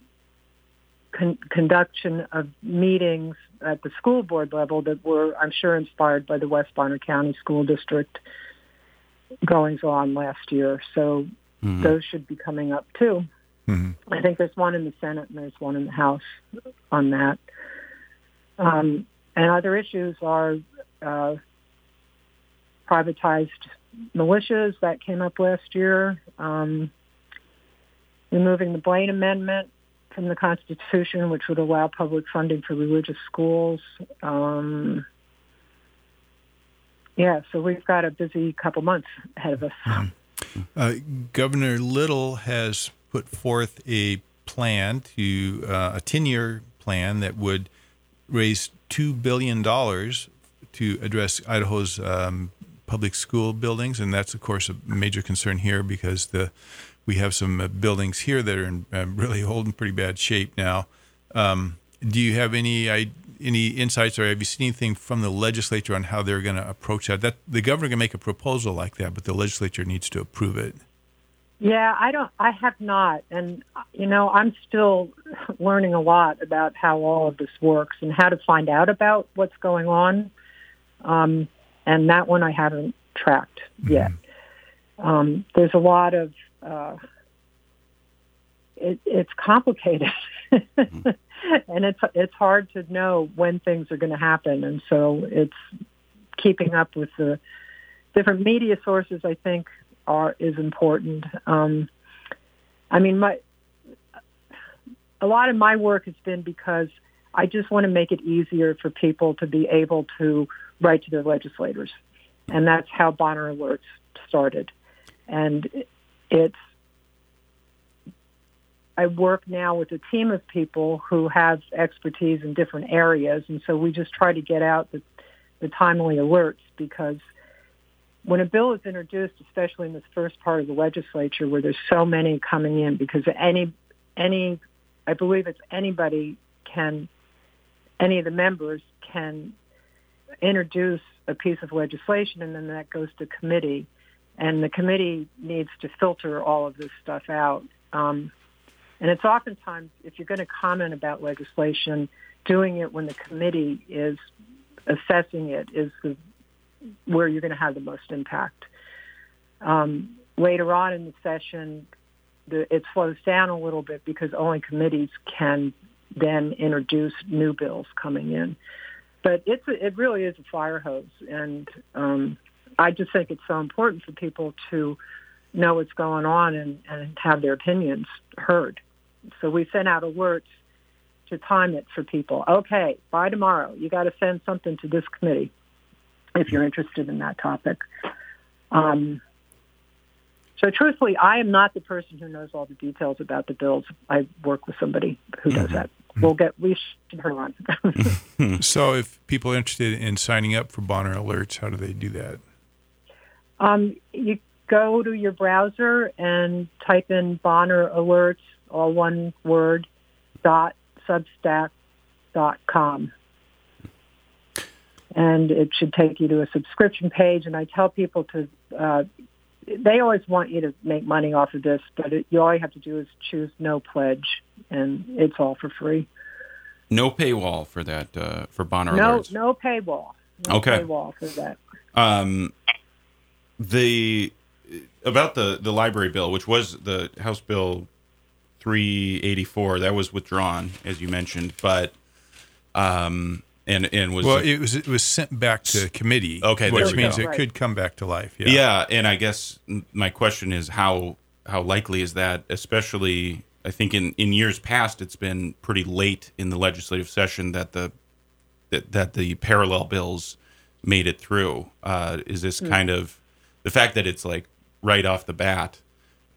con- 1.11 1.37
conduction 1.49 2.27
of 2.31 2.49
meetings 2.61 3.35
at 3.61 3.81
the 3.81 3.89
school 3.97 4.23
board 4.23 4.53
level 4.53 4.81
that 4.83 5.03
were, 5.03 5.35
I'm 5.37 5.51
sure, 5.51 5.75
inspired 5.75 6.25
by 6.25 6.37
the 6.37 6.47
West 6.47 6.73
Bonner 6.75 6.99
County 6.99 7.35
School 7.39 7.63
District 7.63 8.19
goings 9.45 9.83
on 9.83 10.13
last 10.13 10.51
year. 10.51 10.81
So 10.95 11.27
Mhm. 11.63 11.81
those 11.81 12.03
should 12.05 12.27
be 12.27 12.35
coming 12.35 12.71
up 12.71 12.85
too. 12.93 13.25
Mhm. 13.67 13.95
I 14.11 14.21
think 14.21 14.37
there's 14.37 14.55
one 14.55 14.75
in 14.75 14.85
the 14.85 14.93
Senate 15.01 15.27
and 15.29 15.37
there's 15.37 15.59
one 15.59 15.75
in 15.75 15.85
the 15.85 15.91
House 15.91 16.21
on 16.91 17.09
that. 17.09 17.39
Um, 18.59 19.05
and 19.35 19.49
other 19.49 19.75
issues 19.75 20.15
are 20.21 20.57
uh, 21.01 21.35
privatized 22.89 23.49
militias 24.15 24.79
that 24.79 25.01
came 25.01 25.21
up 25.21 25.37
last 25.39 25.75
year, 25.75 26.21
um, 26.39 26.91
removing 28.31 28.73
the 28.73 28.79
Blaine 28.79 29.09
Amendment 29.09 29.69
from 30.13 30.27
the 30.27 30.35
Constitution, 30.35 31.29
which 31.29 31.43
would 31.47 31.59
allow 31.59 31.87
public 31.87 32.25
funding 32.31 32.61
for 32.61 32.75
religious 32.75 33.17
schools. 33.25 33.81
Um, 34.23 35.05
yeah, 37.15 37.41
so 37.51 37.61
we've 37.61 37.85
got 37.85 38.05
a 38.05 38.11
busy 38.11 38.53
couple 38.53 38.81
months 38.81 39.07
ahead 39.35 39.53
of 39.53 39.63
us. 39.63 40.09
Uh, 40.75 40.95
Governor 41.33 41.77
Little 41.77 42.37
has 42.37 42.89
put 43.11 43.27
forth 43.27 43.79
a 43.87 44.21
plan 44.45 45.01
to 45.15 45.63
uh, 45.67 45.91
a 45.95 46.01
10 46.01 46.25
year 46.25 46.61
plan 46.79 47.19
that 47.19 47.37
would 47.37 47.69
raise 48.27 48.71
$2 48.89 49.21
billion 49.21 49.61
to 49.63 50.99
address 51.01 51.41
Idaho's 51.47 51.99
um, 51.99 52.51
public 52.85 53.13
school 53.13 53.53
buildings. 53.53 53.99
And 53.99 54.13
that's, 54.13 54.33
of 54.33 54.39
course, 54.39 54.69
a 54.69 54.75
major 54.85 55.21
concern 55.21 55.59
here 55.59 55.83
because 55.83 56.27
the 56.27 56.51
we 57.07 57.15
have 57.15 57.33
some 57.33 57.59
uh, 57.59 57.67
buildings 57.67 58.19
here 58.19 58.43
that 58.43 58.55
are 58.55 58.65
in 58.65 58.85
uh, 58.93 59.07
really 59.07 59.41
old 59.53 59.65
and 59.65 59.75
pretty 59.75 59.93
bad 59.93 60.19
shape 60.19 60.55
now. 60.55 60.85
Um, 61.33 61.79
do 62.07 62.19
you 62.19 62.35
have 62.35 62.53
any 62.53 62.91
I, 62.91 63.09
any 63.41 63.69
insights, 63.69 64.19
or 64.19 64.27
have 64.27 64.39
you 64.39 64.45
seen 64.45 64.67
anything 64.67 64.93
from 64.93 65.21
the 65.21 65.29
legislature 65.29 65.95
on 65.95 66.03
how 66.03 66.21
they're 66.21 66.41
going 66.41 66.55
to 66.55 66.69
approach 66.69 67.07
that? 67.07 67.21
That 67.21 67.37
the 67.47 67.61
governor 67.61 67.89
can 67.89 67.99
make 67.99 68.13
a 68.13 68.19
proposal 68.19 68.73
like 68.73 68.97
that, 68.97 69.15
but 69.15 69.23
the 69.23 69.33
legislature 69.33 69.83
needs 69.83 70.09
to 70.11 70.19
approve 70.19 70.57
it. 70.57 70.75
Yeah, 71.59 71.95
I 71.99 72.11
don't. 72.11 72.29
I 72.39 72.51
have 72.51 72.75
not, 72.79 73.23
and 73.31 73.63
you 73.93 74.05
know, 74.05 74.29
I'm 74.29 74.53
still 74.67 75.09
learning 75.59 75.95
a 75.95 76.01
lot 76.01 76.41
about 76.43 76.75
how 76.75 76.99
all 76.99 77.27
of 77.27 77.37
this 77.37 77.49
works 77.61 77.97
and 78.01 78.13
how 78.13 78.29
to 78.29 78.37
find 78.45 78.69
out 78.69 78.89
about 78.89 79.27
what's 79.33 79.57
going 79.57 79.87
on. 79.87 80.29
Um, 81.03 81.47
and 81.85 82.09
that 82.09 82.27
one 82.27 82.43
I 82.43 82.51
haven't 82.51 82.93
tracked 83.15 83.61
yet. 83.87 84.11
Um, 84.99 85.45
there's 85.55 85.73
a 85.73 85.79
lot 85.79 86.13
of. 86.13 86.33
Uh, 86.61 86.97
it, 88.75 88.99
it's 89.05 89.31
complicated, 89.35 90.11
and 90.51 91.15
it's 91.85 91.99
it's 92.13 92.33
hard 92.33 92.71
to 92.73 92.91
know 92.91 93.29
when 93.35 93.59
things 93.59 93.91
are 93.91 93.97
going 93.97 94.11
to 94.11 94.17
happen, 94.17 94.63
and 94.63 94.81
so 94.89 95.25
it's 95.29 95.53
keeping 96.37 96.73
up 96.75 96.95
with 96.95 97.09
the 97.17 97.39
different 98.13 98.41
media 98.41 98.77
sources. 98.83 99.21
I 99.23 99.35
think 99.35 99.67
are 100.05 100.35
is 100.39 100.57
important. 100.57 101.25
Um, 101.45 101.89
I 102.89 102.99
mean, 102.99 103.19
my 103.19 103.39
a 105.19 105.27
lot 105.27 105.49
of 105.49 105.55
my 105.55 105.75
work 105.75 106.05
has 106.05 106.15
been 106.23 106.41
because 106.41 106.89
I 107.33 107.45
just 107.45 107.69
want 107.71 107.83
to 107.83 107.89
make 107.89 108.11
it 108.11 108.21
easier 108.21 108.75
for 108.75 108.89
people 108.89 109.33
to 109.35 109.47
be 109.47 109.67
able 109.67 110.05
to 110.17 110.47
write 110.79 111.03
to 111.03 111.11
their 111.11 111.23
legislators, 111.23 111.91
and 112.47 112.67
that's 112.67 112.89
how 112.89 113.11
Bonner 113.11 113.53
Alerts 113.53 113.79
started. 114.27 114.71
And 115.27 115.69
it's 116.29 116.55
I 118.97 119.05
work 119.05 119.43
now 119.47 119.75
with 119.75 119.91
a 119.91 119.99
team 120.09 120.31
of 120.31 120.45
people 120.47 121.01
who 121.07 121.27
have 121.27 121.61
expertise 121.71 122.41
in 122.43 122.55
different 122.55 122.91
areas, 122.91 123.43
and 123.47 123.61
so 123.67 123.77
we 123.77 123.91
just 123.91 124.11
try 124.11 124.33
to 124.33 124.41
get 124.41 124.63
out 124.63 124.91
the, 124.91 125.03
the 125.59 125.69
timely 125.69 126.15
alerts 126.15 126.55
because 126.77 127.17
when 128.23 128.39
a 128.39 128.45
bill 128.45 128.73
is 128.73 128.81
introduced, 128.85 129.35
especially 129.47 129.87
in 129.87 129.93
this 129.93 130.03
first 130.15 130.39
part 130.39 130.61
of 130.61 130.67
the 130.67 130.73
legislature 130.73 131.47
where 131.47 131.61
there's 131.61 131.77
so 131.89 132.05
many 132.05 132.39
coming 132.39 132.79
in, 132.79 132.97
because 132.97 133.23
any 133.39 133.71
any 134.17 134.59
I 135.05 135.13
believe 135.13 135.45
it's 135.45 135.59
anybody 135.71 136.37
can 136.65 137.07
any 137.99 138.17
of 138.17 138.25
the 138.25 138.31
members 138.31 138.81
can 139.13 139.53
introduce 140.41 141.01
a 141.27 141.35
piece 141.35 141.57
of 141.61 141.71
legislation 141.71 142.41
and 142.41 142.53
then 142.53 142.67
that 142.67 142.89
goes 142.89 143.09
to 143.19 143.25
committee 143.25 143.87
and 144.37 144.63
the 144.63 144.69
committee 144.69 145.27
needs 145.37 145.69
to 145.81 145.89
filter 145.99 146.41
all 146.41 146.67
of 146.67 146.77
this 146.77 146.91
stuff 147.01 147.29
out. 147.29 147.63
Um, 147.93 148.31
and 148.99 149.09
it's 149.09 149.23
oftentimes, 149.23 149.89
if 150.03 150.17
you're 150.17 150.25
going 150.25 150.39
to 150.39 150.45
comment 150.45 150.93
about 150.93 151.21
legislation, 151.21 152.09
doing 152.45 152.77
it 152.77 152.93
when 152.93 153.05
the 153.05 153.13
committee 153.13 153.81
is 153.89 154.17
assessing 154.87 155.49
it 155.49 155.69
is 155.73 155.91
the, 156.03 156.15
where 157.05 157.27
you're 157.27 157.41
going 157.41 157.51
to 157.51 157.57
have 157.57 157.75
the 157.75 157.81
most 157.81 158.11
impact. 158.11 158.65
Um, 159.61 160.17
later 160.37 160.73
on 160.73 160.93
in 160.93 161.05
the 161.05 161.13
session, 161.23 161.87
the, 162.47 162.73
it 162.73 162.83
slows 162.93 163.17
down 163.25 163.49
a 163.49 163.59
little 163.59 163.81
bit 163.81 164.05
because 164.05 164.33
only 164.33 164.61
committees 164.61 165.09
can 165.37 165.73
then 166.15 166.53
introduce 166.53 167.13
new 167.27 167.53
bills 167.53 167.87
coming 168.01 168.31
in. 168.31 168.55
But 169.23 169.43
it's 169.45 169.67
a, 169.67 169.85
it 169.85 169.97
really 169.97 170.23
is 170.23 170.35
a 170.39 170.43
fire 170.51 170.79
hose, 170.79 171.05
and 171.29 171.67
um, 171.95 172.37
I 172.79 172.91
just 172.91 173.11
think 173.11 173.31
it's 173.31 173.41
so 173.47 173.59
important 173.59 174.03
for 174.03 174.11
people 174.11 174.53
to 174.69 174.97
know 175.53 175.75
what's 175.75 175.93
going 175.93 176.25
on 176.25 176.55
and, 176.55 176.79
and 176.89 177.17
have 177.21 177.41
their 177.41 177.53
opinions 177.53 178.07
heard. 178.37 178.79
So 179.41 179.49
we 179.49 179.67
sent 179.71 179.87
out 179.87 180.03
alerts 180.03 180.43
to 181.29 181.37
time 181.37 181.73
it 181.73 181.85
for 181.93 182.03
people. 182.03 182.43
Okay, 182.47 182.97
by 183.11 183.29
tomorrow, 183.29 183.73
you 183.73 183.89
got 183.89 184.03
to 184.03 184.13
send 184.19 184.41
something 184.45 184.77
to 184.77 184.87
this 184.87 185.03
committee 185.07 185.51
if 186.35 186.51
you're 186.51 186.63
interested 186.63 187.09
in 187.09 187.19
that 187.19 187.37
topic. 187.37 187.79
Um, 188.71 189.21
so 190.59 190.71
truthfully, 190.71 191.17
I 191.17 191.37
am 191.37 191.51
not 191.51 191.73
the 191.73 191.81
person 191.81 192.17
who 192.17 192.27
knows 192.27 192.49
all 192.53 192.65
the 192.65 192.73
details 192.75 193.17
about 193.19 193.47
the 193.47 193.53
bills. 193.53 193.85
I 194.09 194.27
work 194.43 194.67
with 194.67 194.75
somebody 194.79 195.19
who 195.41 195.51
does 195.51 195.69
that. 195.71 195.89
We'll 196.19 196.33
get 196.33 196.59
we 196.59 196.75
should 197.09 197.19
her 197.19 197.31
on. 197.31 197.53
So, 198.61 198.93
if 198.93 199.19
people 199.27 199.53
are 199.53 199.55
interested 199.55 199.99
in 199.99 200.17
signing 200.17 200.55
up 200.55 200.71
for 200.71 200.81
Bonner 200.81 201.15
Alerts, 201.15 201.57
how 201.57 201.69
do 201.69 201.77
they 201.77 201.93
do 201.93 202.09
that? 202.09 202.39
Um, 203.59 203.95
you 204.13 204.39
go 204.67 205.01
to 205.01 205.13
your 205.13 205.31
browser 205.31 206.11
and 206.17 206.67
type 206.85 207.09
in 207.11 207.35
Bonner 207.41 207.89
Alerts, 207.89 208.37
all 208.69 208.91
one 208.93 209.33
word, 209.43 209.87
dot 210.43 210.75
substack 211.07 211.69
dot 212.33 212.59
com. 212.67 213.11
And 215.15 215.49
it 215.49 215.69
should 215.73 215.93
take 215.93 216.19
you 216.19 216.27
to 216.27 216.41
a 216.41 216.47
subscription 216.51 217.09
page. 217.09 217.45
And 217.45 217.55
I 217.55 217.63
tell 217.63 217.89
people 217.89 218.25
to, 218.25 218.47
uh, 218.77 219.03
they 219.65 219.99
always 219.99 220.21
want 220.27 220.49
you 220.51 220.61
to 220.61 220.73
make 220.83 221.03
money 221.03 221.33
off 221.33 221.53
of 221.53 221.63
this, 221.63 221.81
but 221.95 222.13
it, 222.13 222.25
you 222.29 222.41
all 222.41 222.53
you 222.53 222.59
have 222.59 222.71
to 222.73 222.79
do 222.79 222.99
is 222.99 223.07
choose 223.31 223.49
no 223.57 223.79
pledge, 223.79 224.27
and 224.69 225.05
it's 225.09 225.33
all 225.39 225.55
for 225.55 225.69
free. 225.69 226.07
No 226.89 227.09
paywall 227.09 227.65
for 227.65 227.83
that 227.83 228.15
uh, 228.15 228.45
for 228.49 228.63
Bonner 228.63 228.95
No, 228.95 229.19
alerts. 229.19 229.31
no 229.31 229.53
paywall. 229.53 230.11
No 230.47 230.57
Okay. 230.57 230.79
paywall 230.79 231.13
for 231.19 231.25
that. 231.27 231.57
Um, 231.95 232.53
the 233.59 234.31
about 235.03 235.35
the 235.35 235.57
the 235.61 235.73
library 235.73 236.09
bill, 236.09 236.31
which 236.31 236.47
was 236.47 236.77
the 236.77 237.09
House 237.19 237.39
Bill 237.39 237.87
384, 238.59 239.79
that 239.79 239.93
was 239.95 240.11
withdrawn 240.11 240.71
as 240.83 241.01
you 241.01 241.07
mentioned, 241.07 241.53
but 241.61 241.93
um, 242.75 243.43
and 243.65 243.91
and 243.93 244.13
was 244.13 244.25
Well, 244.25 244.37
it 244.37 244.59
was 244.59 244.75
it 244.75 244.87
was 244.87 245.03
sent 245.03 245.39
back 245.39 245.63
to 245.65 245.89
committee. 245.89 246.41
Okay, 246.43 246.71
which 246.71 246.95
means 246.95 247.17
go. 247.17 247.23
it 247.23 247.25
Right. 247.27 247.35
could 247.37 247.53
come 247.53 247.75
back 247.75 247.95
to 247.97 248.05
life. 248.05 248.35
Yeah. 248.37 248.49
yeah. 248.49 248.85
and 248.89 249.07
I 249.07 249.15
guess 249.15 249.59
my 249.93 250.09
question 250.09 250.51
is 250.53 250.69
how 250.69 251.17
how 251.45 251.61
likely 251.61 252.01
is 252.01 252.13
that, 252.13 252.43
especially. 252.49 253.43
I 253.65 253.71
think 253.71 253.93
in, 253.93 254.13
in 254.13 254.31
years 254.31 254.59
past, 254.59 255.01
it's 255.01 255.17
been 255.17 255.53
pretty 255.61 255.83
late 255.83 256.31
in 256.37 256.49
the 256.49 256.55
legislative 256.55 257.09
session 257.09 257.51
that 257.51 257.73
the 257.73 257.91
that, 258.69 258.93
that 258.93 259.13
the 259.13 259.35
parallel 259.35 259.83
bills 259.85 260.37
made 260.85 261.05
it 261.05 261.19
through. 261.19 261.69
Uh, 261.83 262.19
is 262.25 262.41
this 262.41 262.61
kind 262.61 262.89
of 262.89 263.19
the 263.67 263.71
fact 263.71 263.95
that 263.95 264.07
it's 264.07 264.23
like 264.23 264.45
right 264.81 265.05
off 265.05 265.25
the 265.25 265.33
bat? 265.33 265.81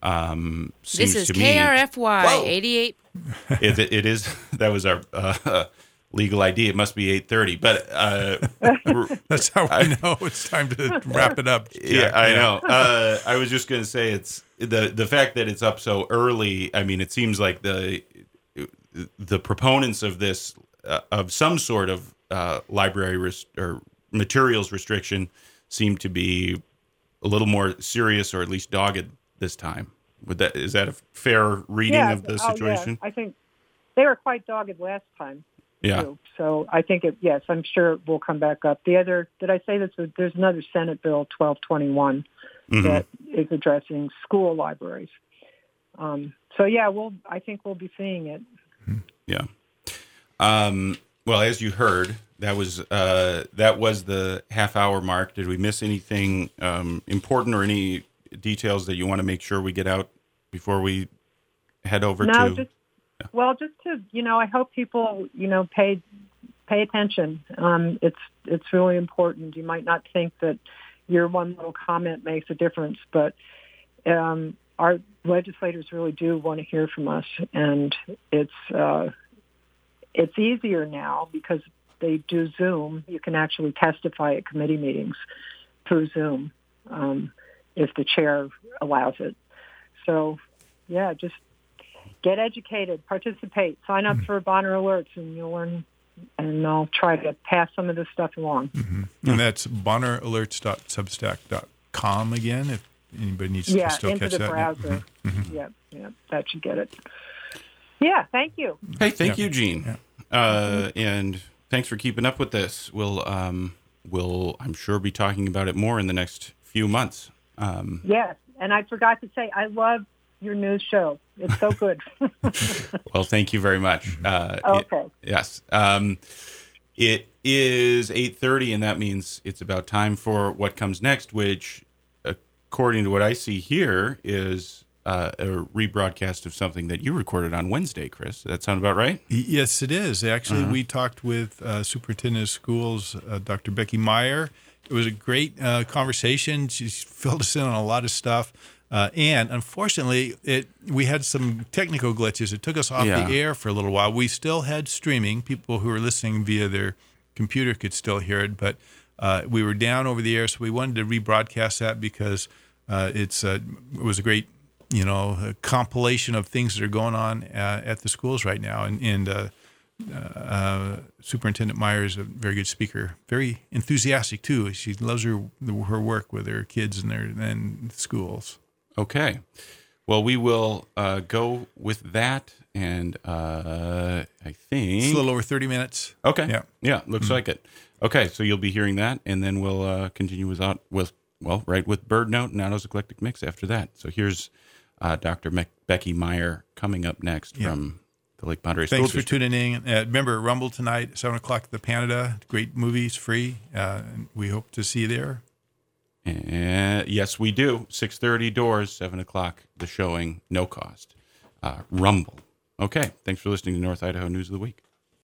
Um, 0.03 0.73
seems 0.83 1.15
This 1.15 1.23
is 1.23 1.29
to 1.29 1.39
me 1.39 1.45
KRFY 1.55 2.25
Whoa. 2.25 2.45
88. 2.45 2.97
it, 3.61 3.79
it 3.79 4.05
is 4.05 4.35
that 4.55 4.73
was 4.73 4.85
our 4.85 5.03
uh, 5.13 5.67
legal 6.11 6.43
ID. 6.43 6.69
It 6.69 6.75
must 6.75 6.97
be 6.97 7.09
eight 7.13 7.29
thirty, 7.29 7.55
but 7.55 7.87
uh, 7.93 8.39
That's 9.29 9.51
how 9.51 9.69
I 9.69 9.97
know 10.03 10.17
it's 10.23 10.49
time 10.49 10.71
to 10.71 11.01
wrap 11.07 11.39
it 11.39 11.47
up. 11.47 11.69
yeah, 11.81 12.11
I 12.13 12.35
know. 12.35 12.57
Uh, 12.65 13.19
I 13.25 13.37
was 13.37 13.49
just 13.49 13.69
going 13.69 13.83
to 13.83 13.87
say 13.87 14.11
it's 14.11 14.43
the 14.59 14.89
the 14.93 15.07
fact 15.07 15.37
that 15.37 15.47
it's 15.47 15.63
up 15.63 15.79
so 15.79 16.09
early. 16.11 16.75
I 16.75 16.83
mean, 16.83 17.01
it 17.01 17.13
seems 17.13 17.39
like 17.39 17.63
the 17.63 18.03
the 19.21 19.39
proponents 19.39 20.03
of 20.03 20.19
this 20.19 20.55
uh, 20.85 21.01
of 21.13 21.33
some 21.33 21.59
sort 21.59 21.91
of 21.91 22.13
uh, 22.33 22.61
library 22.69 23.19
res- 23.19 23.47
or 23.57 23.81
materials 24.11 24.73
restriction 24.73 25.31
seem 25.69 25.97
to 25.99 26.09
be 26.09 26.61
a 27.23 27.29
little 27.29 27.47
more 27.47 27.79
serious 27.81 28.33
or 28.35 28.43
at 28.43 28.49
least 28.49 28.71
dogged 28.71 29.07
this 29.39 29.57
time. 29.57 29.91
Would 30.27 30.39
that 30.39 30.57
is 30.57 30.73
that 30.73 30.89
a 30.89 30.93
fair 31.13 31.63
reading 31.69 32.01
of 32.01 32.23
the 32.23 32.33
oh, 32.33 32.37
yeah. 32.39 32.53
situation? 32.53 32.99
I 33.03 33.11
think 33.11 33.35
they 33.97 34.05
were 34.05 34.17
quite 34.17 34.47
dogged 34.47 34.79
last 34.79 35.05
time. 35.19 35.45
Yeah. 35.83 36.03
too. 36.03 36.19
So 36.37 36.67
I 36.71 36.83
think 36.83 37.05
it, 37.05 37.17
yes, 37.21 37.41
I'm 37.49 37.63
sure 37.63 37.93
it 37.93 38.07
will 38.07 38.19
come 38.19 38.39
back 38.39 38.65
up. 38.65 38.83
The 38.85 38.99
other, 38.99 39.29
did 39.41 39.51
I 39.51 39.61
say 39.65 39.79
this? 39.79 39.91
There's 40.17 40.35
another 40.35 40.63
Senate 40.73 41.01
Bill 41.03 41.27
1221 41.39 42.27
Mhm. 42.71 42.83
that 42.85 43.07
is 43.33 43.51
addressing 43.51 44.11
school 44.23 44.55
libraries. 44.55 45.09
Um, 45.99 46.35
so 46.57 46.65
yeah, 46.65 46.89
we'll, 46.89 47.15
I 47.27 47.39
think 47.39 47.65
we'll 47.65 47.75
be 47.75 47.91
seeing 47.97 48.27
it. 48.27 48.43
Yeah. 49.27 49.45
Um, 50.39 50.99
well, 51.27 51.41
as 51.41 51.61
you 51.61 51.71
heard, 51.71 52.17
that 52.41 52.57
was 52.57 52.81
uh, 52.91 53.45
that 53.53 53.79
was 53.79 54.05
the 54.05 54.43
half 54.51 54.77
hour 54.77 55.01
mark. 55.01 55.35
Did 55.35 55.47
we 55.47 55.57
miss 55.57 55.83
anything 55.83 56.51
um, 56.61 57.03
important 57.07 57.55
or 57.55 57.63
any 57.63 58.05
details 58.39 58.87
that 58.87 58.97
you 58.97 59.07
want 59.07 59.21
to 59.21 59.23
make 59.23 59.41
sure 59.41 59.61
we 59.61 59.73
get 59.73 59.87
out 59.87 60.11
before 60.51 60.81
we 60.81 61.09
head 61.85 62.03
over 62.05 62.25
no, 62.27 62.49
to? 62.51 62.55
just, 62.55 62.71
well, 63.33 63.55
just 63.55 63.73
to, 63.85 64.01
you 64.11 64.23
know, 64.23 64.39
I 64.39 64.47
hope 64.47 64.73
people, 64.73 65.29
you 65.35 65.49
know, 65.49 65.69
pay, 65.75 66.03
pay 66.67 66.83
attention. 66.83 67.45
Um, 67.59 67.99
it's, 68.03 68.19
it's 68.47 68.73
really 68.73 68.97
important. 68.97 69.57
You 69.57 69.65
might 69.65 69.85
not 69.85 70.07
think 70.13 70.33
that 70.41 70.59
your 71.09 71.29
one 71.29 71.57
little 71.57 71.75
comment 71.75 72.25
makes 72.25 72.49
a 72.51 72.55
difference, 72.55 72.99
but 73.13 73.35
um, 74.07 74.57
our 74.79 75.01
legislators 75.25 75.87
really 75.93 76.13
do 76.13 76.39
want 76.39 76.61
to 76.61 76.65
hear 76.65 76.89
from 76.89 77.09
us, 77.09 77.27
and 77.53 77.95
it's 78.33 78.51
uh, 78.75 79.09
it's 80.15 80.39
easier 80.39 80.87
now 80.87 81.29
because 81.33 81.61
they 82.01 82.19
do 82.29 82.51
Zoom. 82.59 83.05
You 83.07 83.21
can 83.21 83.35
actually 83.35 83.73
testify 83.73 84.35
at 84.35 84.47
committee 84.47 84.77
meetings 84.77 85.17
through 85.87 86.09
Zoom 86.09 86.53
um, 86.91 87.33
if 87.77 87.95
the 87.95 88.05
chair 88.05 88.49
allows 88.81 89.15
it. 89.21 89.37
So, 90.07 90.39
yeah, 90.89 91.13
just 91.15 91.35
get 92.23 92.39
educated, 92.39 93.07
participate, 93.07 93.79
sign 93.87 94.07
up 94.07 94.17
for 94.27 94.41
Bonner 94.41 94.73
Alerts, 94.75 95.09
and 95.17 95.37
you'll 95.37 95.53
learn. 95.53 95.85
And 96.39 96.67
I'll 96.67 96.89
try 96.93 97.17
to 97.17 97.35
pass 97.45 97.71
some 97.75 97.89
of 97.89 97.97
this 97.97 98.07
stuff 98.13 98.37
along. 98.37 98.71
And 98.75 99.09
that's 99.41 99.67
bonneralerts.substack.com 99.67 102.33
again. 102.33 102.71
If 102.71 102.87
anybody 103.19 103.53
needs 103.53 103.69
Yeah, 103.69 103.89
to 103.89 103.95
still 103.95 104.11
into 104.11 104.21
catch 104.29 104.33
the 104.33 104.39
that. 104.39 104.45
yeah. 104.45 104.51
browser. 104.51 105.03
Yeah, 105.53 105.69
yeah, 105.91 106.11
that 106.31 106.49
should 106.51 106.63
get 106.63 106.79
it. 106.79 106.95
Yeah, 108.01 108.25
thank 108.33 108.55
you. 108.57 108.79
Hey, 108.99 109.11
thank 109.11 109.39
Yeah. 109.39 109.45
you, 109.45 109.51
Gene. 109.51 109.97
Uh, 110.31 110.91
and 110.95 111.41
thanks 111.71 111.89
for 111.89 111.97
keeping 111.97 112.27
up 112.27 112.39
with 112.39 112.51
this. 112.51 112.93
We'll, 112.93 113.27
um, 113.27 113.75
we'll, 114.09 114.57
I'm 114.61 114.75
sure, 114.75 114.99
be 114.99 115.11
talking 115.11 115.49
about 115.49 115.69
it 115.69 115.77
more 115.77 115.99
in 115.99 116.07
the 116.07 116.13
next 116.13 116.53
few 116.63 116.87
months. 116.87 117.31
Um, 117.57 118.03
Yes, 118.05 118.37
and 118.61 118.75
I 118.75 118.83
forgot 118.83 119.21
to 119.23 119.31
say 119.35 119.51
I 119.55 119.67
love 119.67 120.05
your 120.41 120.55
news 120.55 120.83
show. 120.83 121.19
It's 121.39 121.59
so 121.59 121.71
good. 121.73 122.01
well, 123.15 123.25
thank 123.25 123.53
you 123.53 123.61
very 123.61 123.79
much. 123.79 124.19
Uh, 124.25 124.57
it- 124.59 124.93
Okay. 124.93 125.07
yes. 125.23 125.63
Um, 125.73 126.19
it 126.97 127.29
is 127.45 128.11
8:30, 128.11 128.75
and 128.75 128.83
that 128.83 128.99
means 128.99 129.41
it's 129.45 129.63
about 129.63 129.87
time 129.87 130.17
for 130.17 130.53
what 130.53 130.77
comes 130.77 131.01
next, 131.01 131.33
which, 131.33 131.83
according 132.25 133.05
to 133.05 133.11
what 133.11 133.23
I 133.23 133.33
see 133.33 133.59
here, 133.61 134.19
is 134.23 134.85
uh, 135.11 135.31
a 135.39 135.47
rebroadcast 135.81 136.47
of 136.47 136.53
something 136.55 136.87
that 136.89 137.01
you 137.03 137.13
recorded 137.13 137.53
on 137.53 137.69
Wednesday, 137.69 138.09
Chris. 138.09 138.43
Does 138.43 138.51
that 138.53 138.63
sound 138.63 138.79
about 138.83 138.97
right? 138.97 139.21
Yes, 139.29 139.83
it 139.83 139.91
is. 139.91 140.23
Actually, 140.23 140.63
Uh-huh. 140.63 140.73
we 140.73 140.85
talked 140.85 141.25
with 141.25 141.61
uh, 141.63 141.83
Superintendent 141.83 142.45
of 142.45 142.51
Schools, 142.51 143.17
uh, 143.29 143.39
Dr. 143.53 143.71
Becky 143.73 143.97
Meyer. 143.99 144.51
It 144.89 144.95
was 144.95 145.07
a 145.07 145.11
great 145.11 145.53
uh, 145.61 145.85
conversation. 145.85 146.69
She 146.69 146.89
filled 146.89 147.41
us 147.43 147.57
in 147.57 147.63
on 147.63 147.75
a 147.75 147.85
lot 147.85 148.05
of 148.05 148.11
stuff. 148.11 148.53
Uh, 148.91 149.09
and 149.17 149.51
unfortunately, 149.51 150.35
it 150.43 150.69
we 150.99 151.05
had 151.07 151.25
some 151.25 151.65
technical 151.71 152.13
glitches. 152.13 152.53
It 152.53 152.61
took 152.63 152.77
us 152.77 152.91
off 152.91 153.07
Yeah. 153.07 153.25
the 153.27 153.39
air 153.39 153.55
for 153.55 153.69
a 153.69 153.73
little 153.73 153.93
while. 153.93 154.13
We 154.13 154.27
still 154.29 154.63
had 154.63 154.89
streaming. 154.89 155.43
People 155.43 155.79
who 155.81 155.89
were 155.89 156.01
listening 156.01 156.45
via 156.45 156.67
their 156.69 156.97
computer 157.37 157.75
could 157.75 157.95
still 157.95 158.19
hear 158.19 158.41
it, 158.41 158.57
but 158.57 158.75
uh, 159.19 159.43
we 159.49 159.63
were 159.63 159.75
down 159.75 160.07
over 160.09 160.21
the 160.23 160.37
air. 160.37 160.49
So 160.49 160.59
we 160.61 160.71
wanted 160.71 160.97
to 160.97 161.05
rebroadcast 161.05 161.79
that 161.79 162.01
because 162.01 162.49
uh, 162.89 163.13
it's 163.15 163.45
uh, 163.45 163.59
it 163.95 164.03
was 164.03 164.19
a 164.19 164.23
great 164.23 164.47
you 164.91 165.05
know 165.05 165.39
a 165.41 165.55
compilation 165.63 166.35
of 166.35 166.47
things 166.47 166.75
that 166.75 166.85
are 166.85 166.89
going 166.89 167.15
on 167.15 167.45
uh, 167.45 167.83
at 167.85 168.01
the 168.01 168.09
schools 168.09 168.45
right 168.45 168.61
now. 168.61 168.85
And, 168.85 169.01
and 169.03 169.29
uh, 169.29 169.49
uh, 170.15 170.97
Superintendent 171.21 171.79
Meyer 171.79 172.05
is 172.05 172.17
a 172.17 172.23
very 172.23 172.55
good 172.55 172.67
speaker, 172.67 173.17
very 173.29 173.63
enthusiastic 173.71 174.43
too. 174.43 174.73
She 174.73 174.95
loves 174.95 175.23
her 175.25 175.43
her 175.87 176.01
work 176.01 176.33
with 176.33 176.47
her 176.47 176.65
kids 176.65 177.01
and 177.01 177.11
their 177.11 177.21
and 177.21 177.93
schools. 177.93 178.59
Okay. 178.99 179.41
Well, 180.07 180.25
we 180.25 180.37
will 180.37 180.89
uh, 180.97 181.21
go 181.21 181.69
with 181.77 182.13
that, 182.13 182.55
and 182.75 183.17
uh, 183.25 184.25
I 184.45 184.53
think 184.53 185.05
It's 185.05 185.13
a 185.13 185.17
little 185.17 185.31
over 185.31 185.43
thirty 185.43 185.67
minutes. 185.67 186.15
Okay. 186.25 186.49
Yeah. 186.49 186.63
Yeah. 186.81 187.03
Looks 187.07 187.31
like 187.31 187.49
it. 187.49 187.65
Okay. 188.03 188.27
So 188.29 188.43
you'll 188.43 188.59
be 188.59 188.73
hearing 188.73 188.97
that, 188.97 189.21
and 189.25 189.45
then 189.45 189.61
we'll 189.61 189.83
uh, 189.83 190.09
continue 190.09 190.49
without 190.49 190.83
with 190.91 191.13
well, 191.41 191.63
right 191.67 191.87
with 191.87 192.09
Bird 192.09 192.29
Note 192.29 192.51
and 192.51 192.61
Otto's 192.61 192.85
Eclectic 192.85 193.23
Mix 193.23 193.43
after 193.43 193.67
that. 193.67 193.91
So 193.95 194.11
here's 194.11 194.51
uh, 195.01 195.17
Dr. 195.17 195.51
Becky 195.87 196.13
Meyer 196.13 196.65
coming 196.75 197.05
up 197.07 197.23
next 197.23 197.57
Yeah. 197.59 197.71
from 197.71 198.01
the 198.39 198.47
Lake 198.47 198.63
Pend 198.63 198.79
Oreille 198.79 198.87
School 198.87 198.99
Thanks 198.99 199.11
for 199.13 199.19
District. 199.19 199.43
tuning 199.43 199.73
in. 199.75 199.89
Uh, 199.89 200.01
remember 200.01 200.41
Rumble 200.41 200.71
tonight, 200.71 201.19
seven 201.19 201.37
o'clock 201.37 201.71
the 201.71 201.79
Panida. 201.79 202.47
Great 202.49 202.77
movies, 202.77 203.15
free. 203.17 203.57
Uh, 203.75 204.03
we 204.35 204.49
hope 204.49 204.71
to 204.73 204.83
see 204.85 205.01
you 205.01 205.09
there. 205.09 205.43
And 206.25 207.09
yes, 207.09 207.39
we 207.39 207.51
do. 207.51 207.87
Six 207.89 208.19
thirty 208.19 208.51
doors, 208.51 208.93
seven 208.93 209.21
o'clock. 209.21 209.63
The 209.77 209.87
showing, 209.87 210.41
no 210.51 210.67
cost. 210.67 211.15
Uh, 211.63 211.79
Rumble. 211.91 212.39
Okay. 212.79 213.11
Thanks 213.25 213.41
for 213.41 213.51
listening 213.51 213.75
to 213.77 213.81
North 213.81 214.03
Idaho 214.03 214.29
News 214.29 214.49
of 214.49 214.53
the 214.53 214.59
Week. 214.59 214.83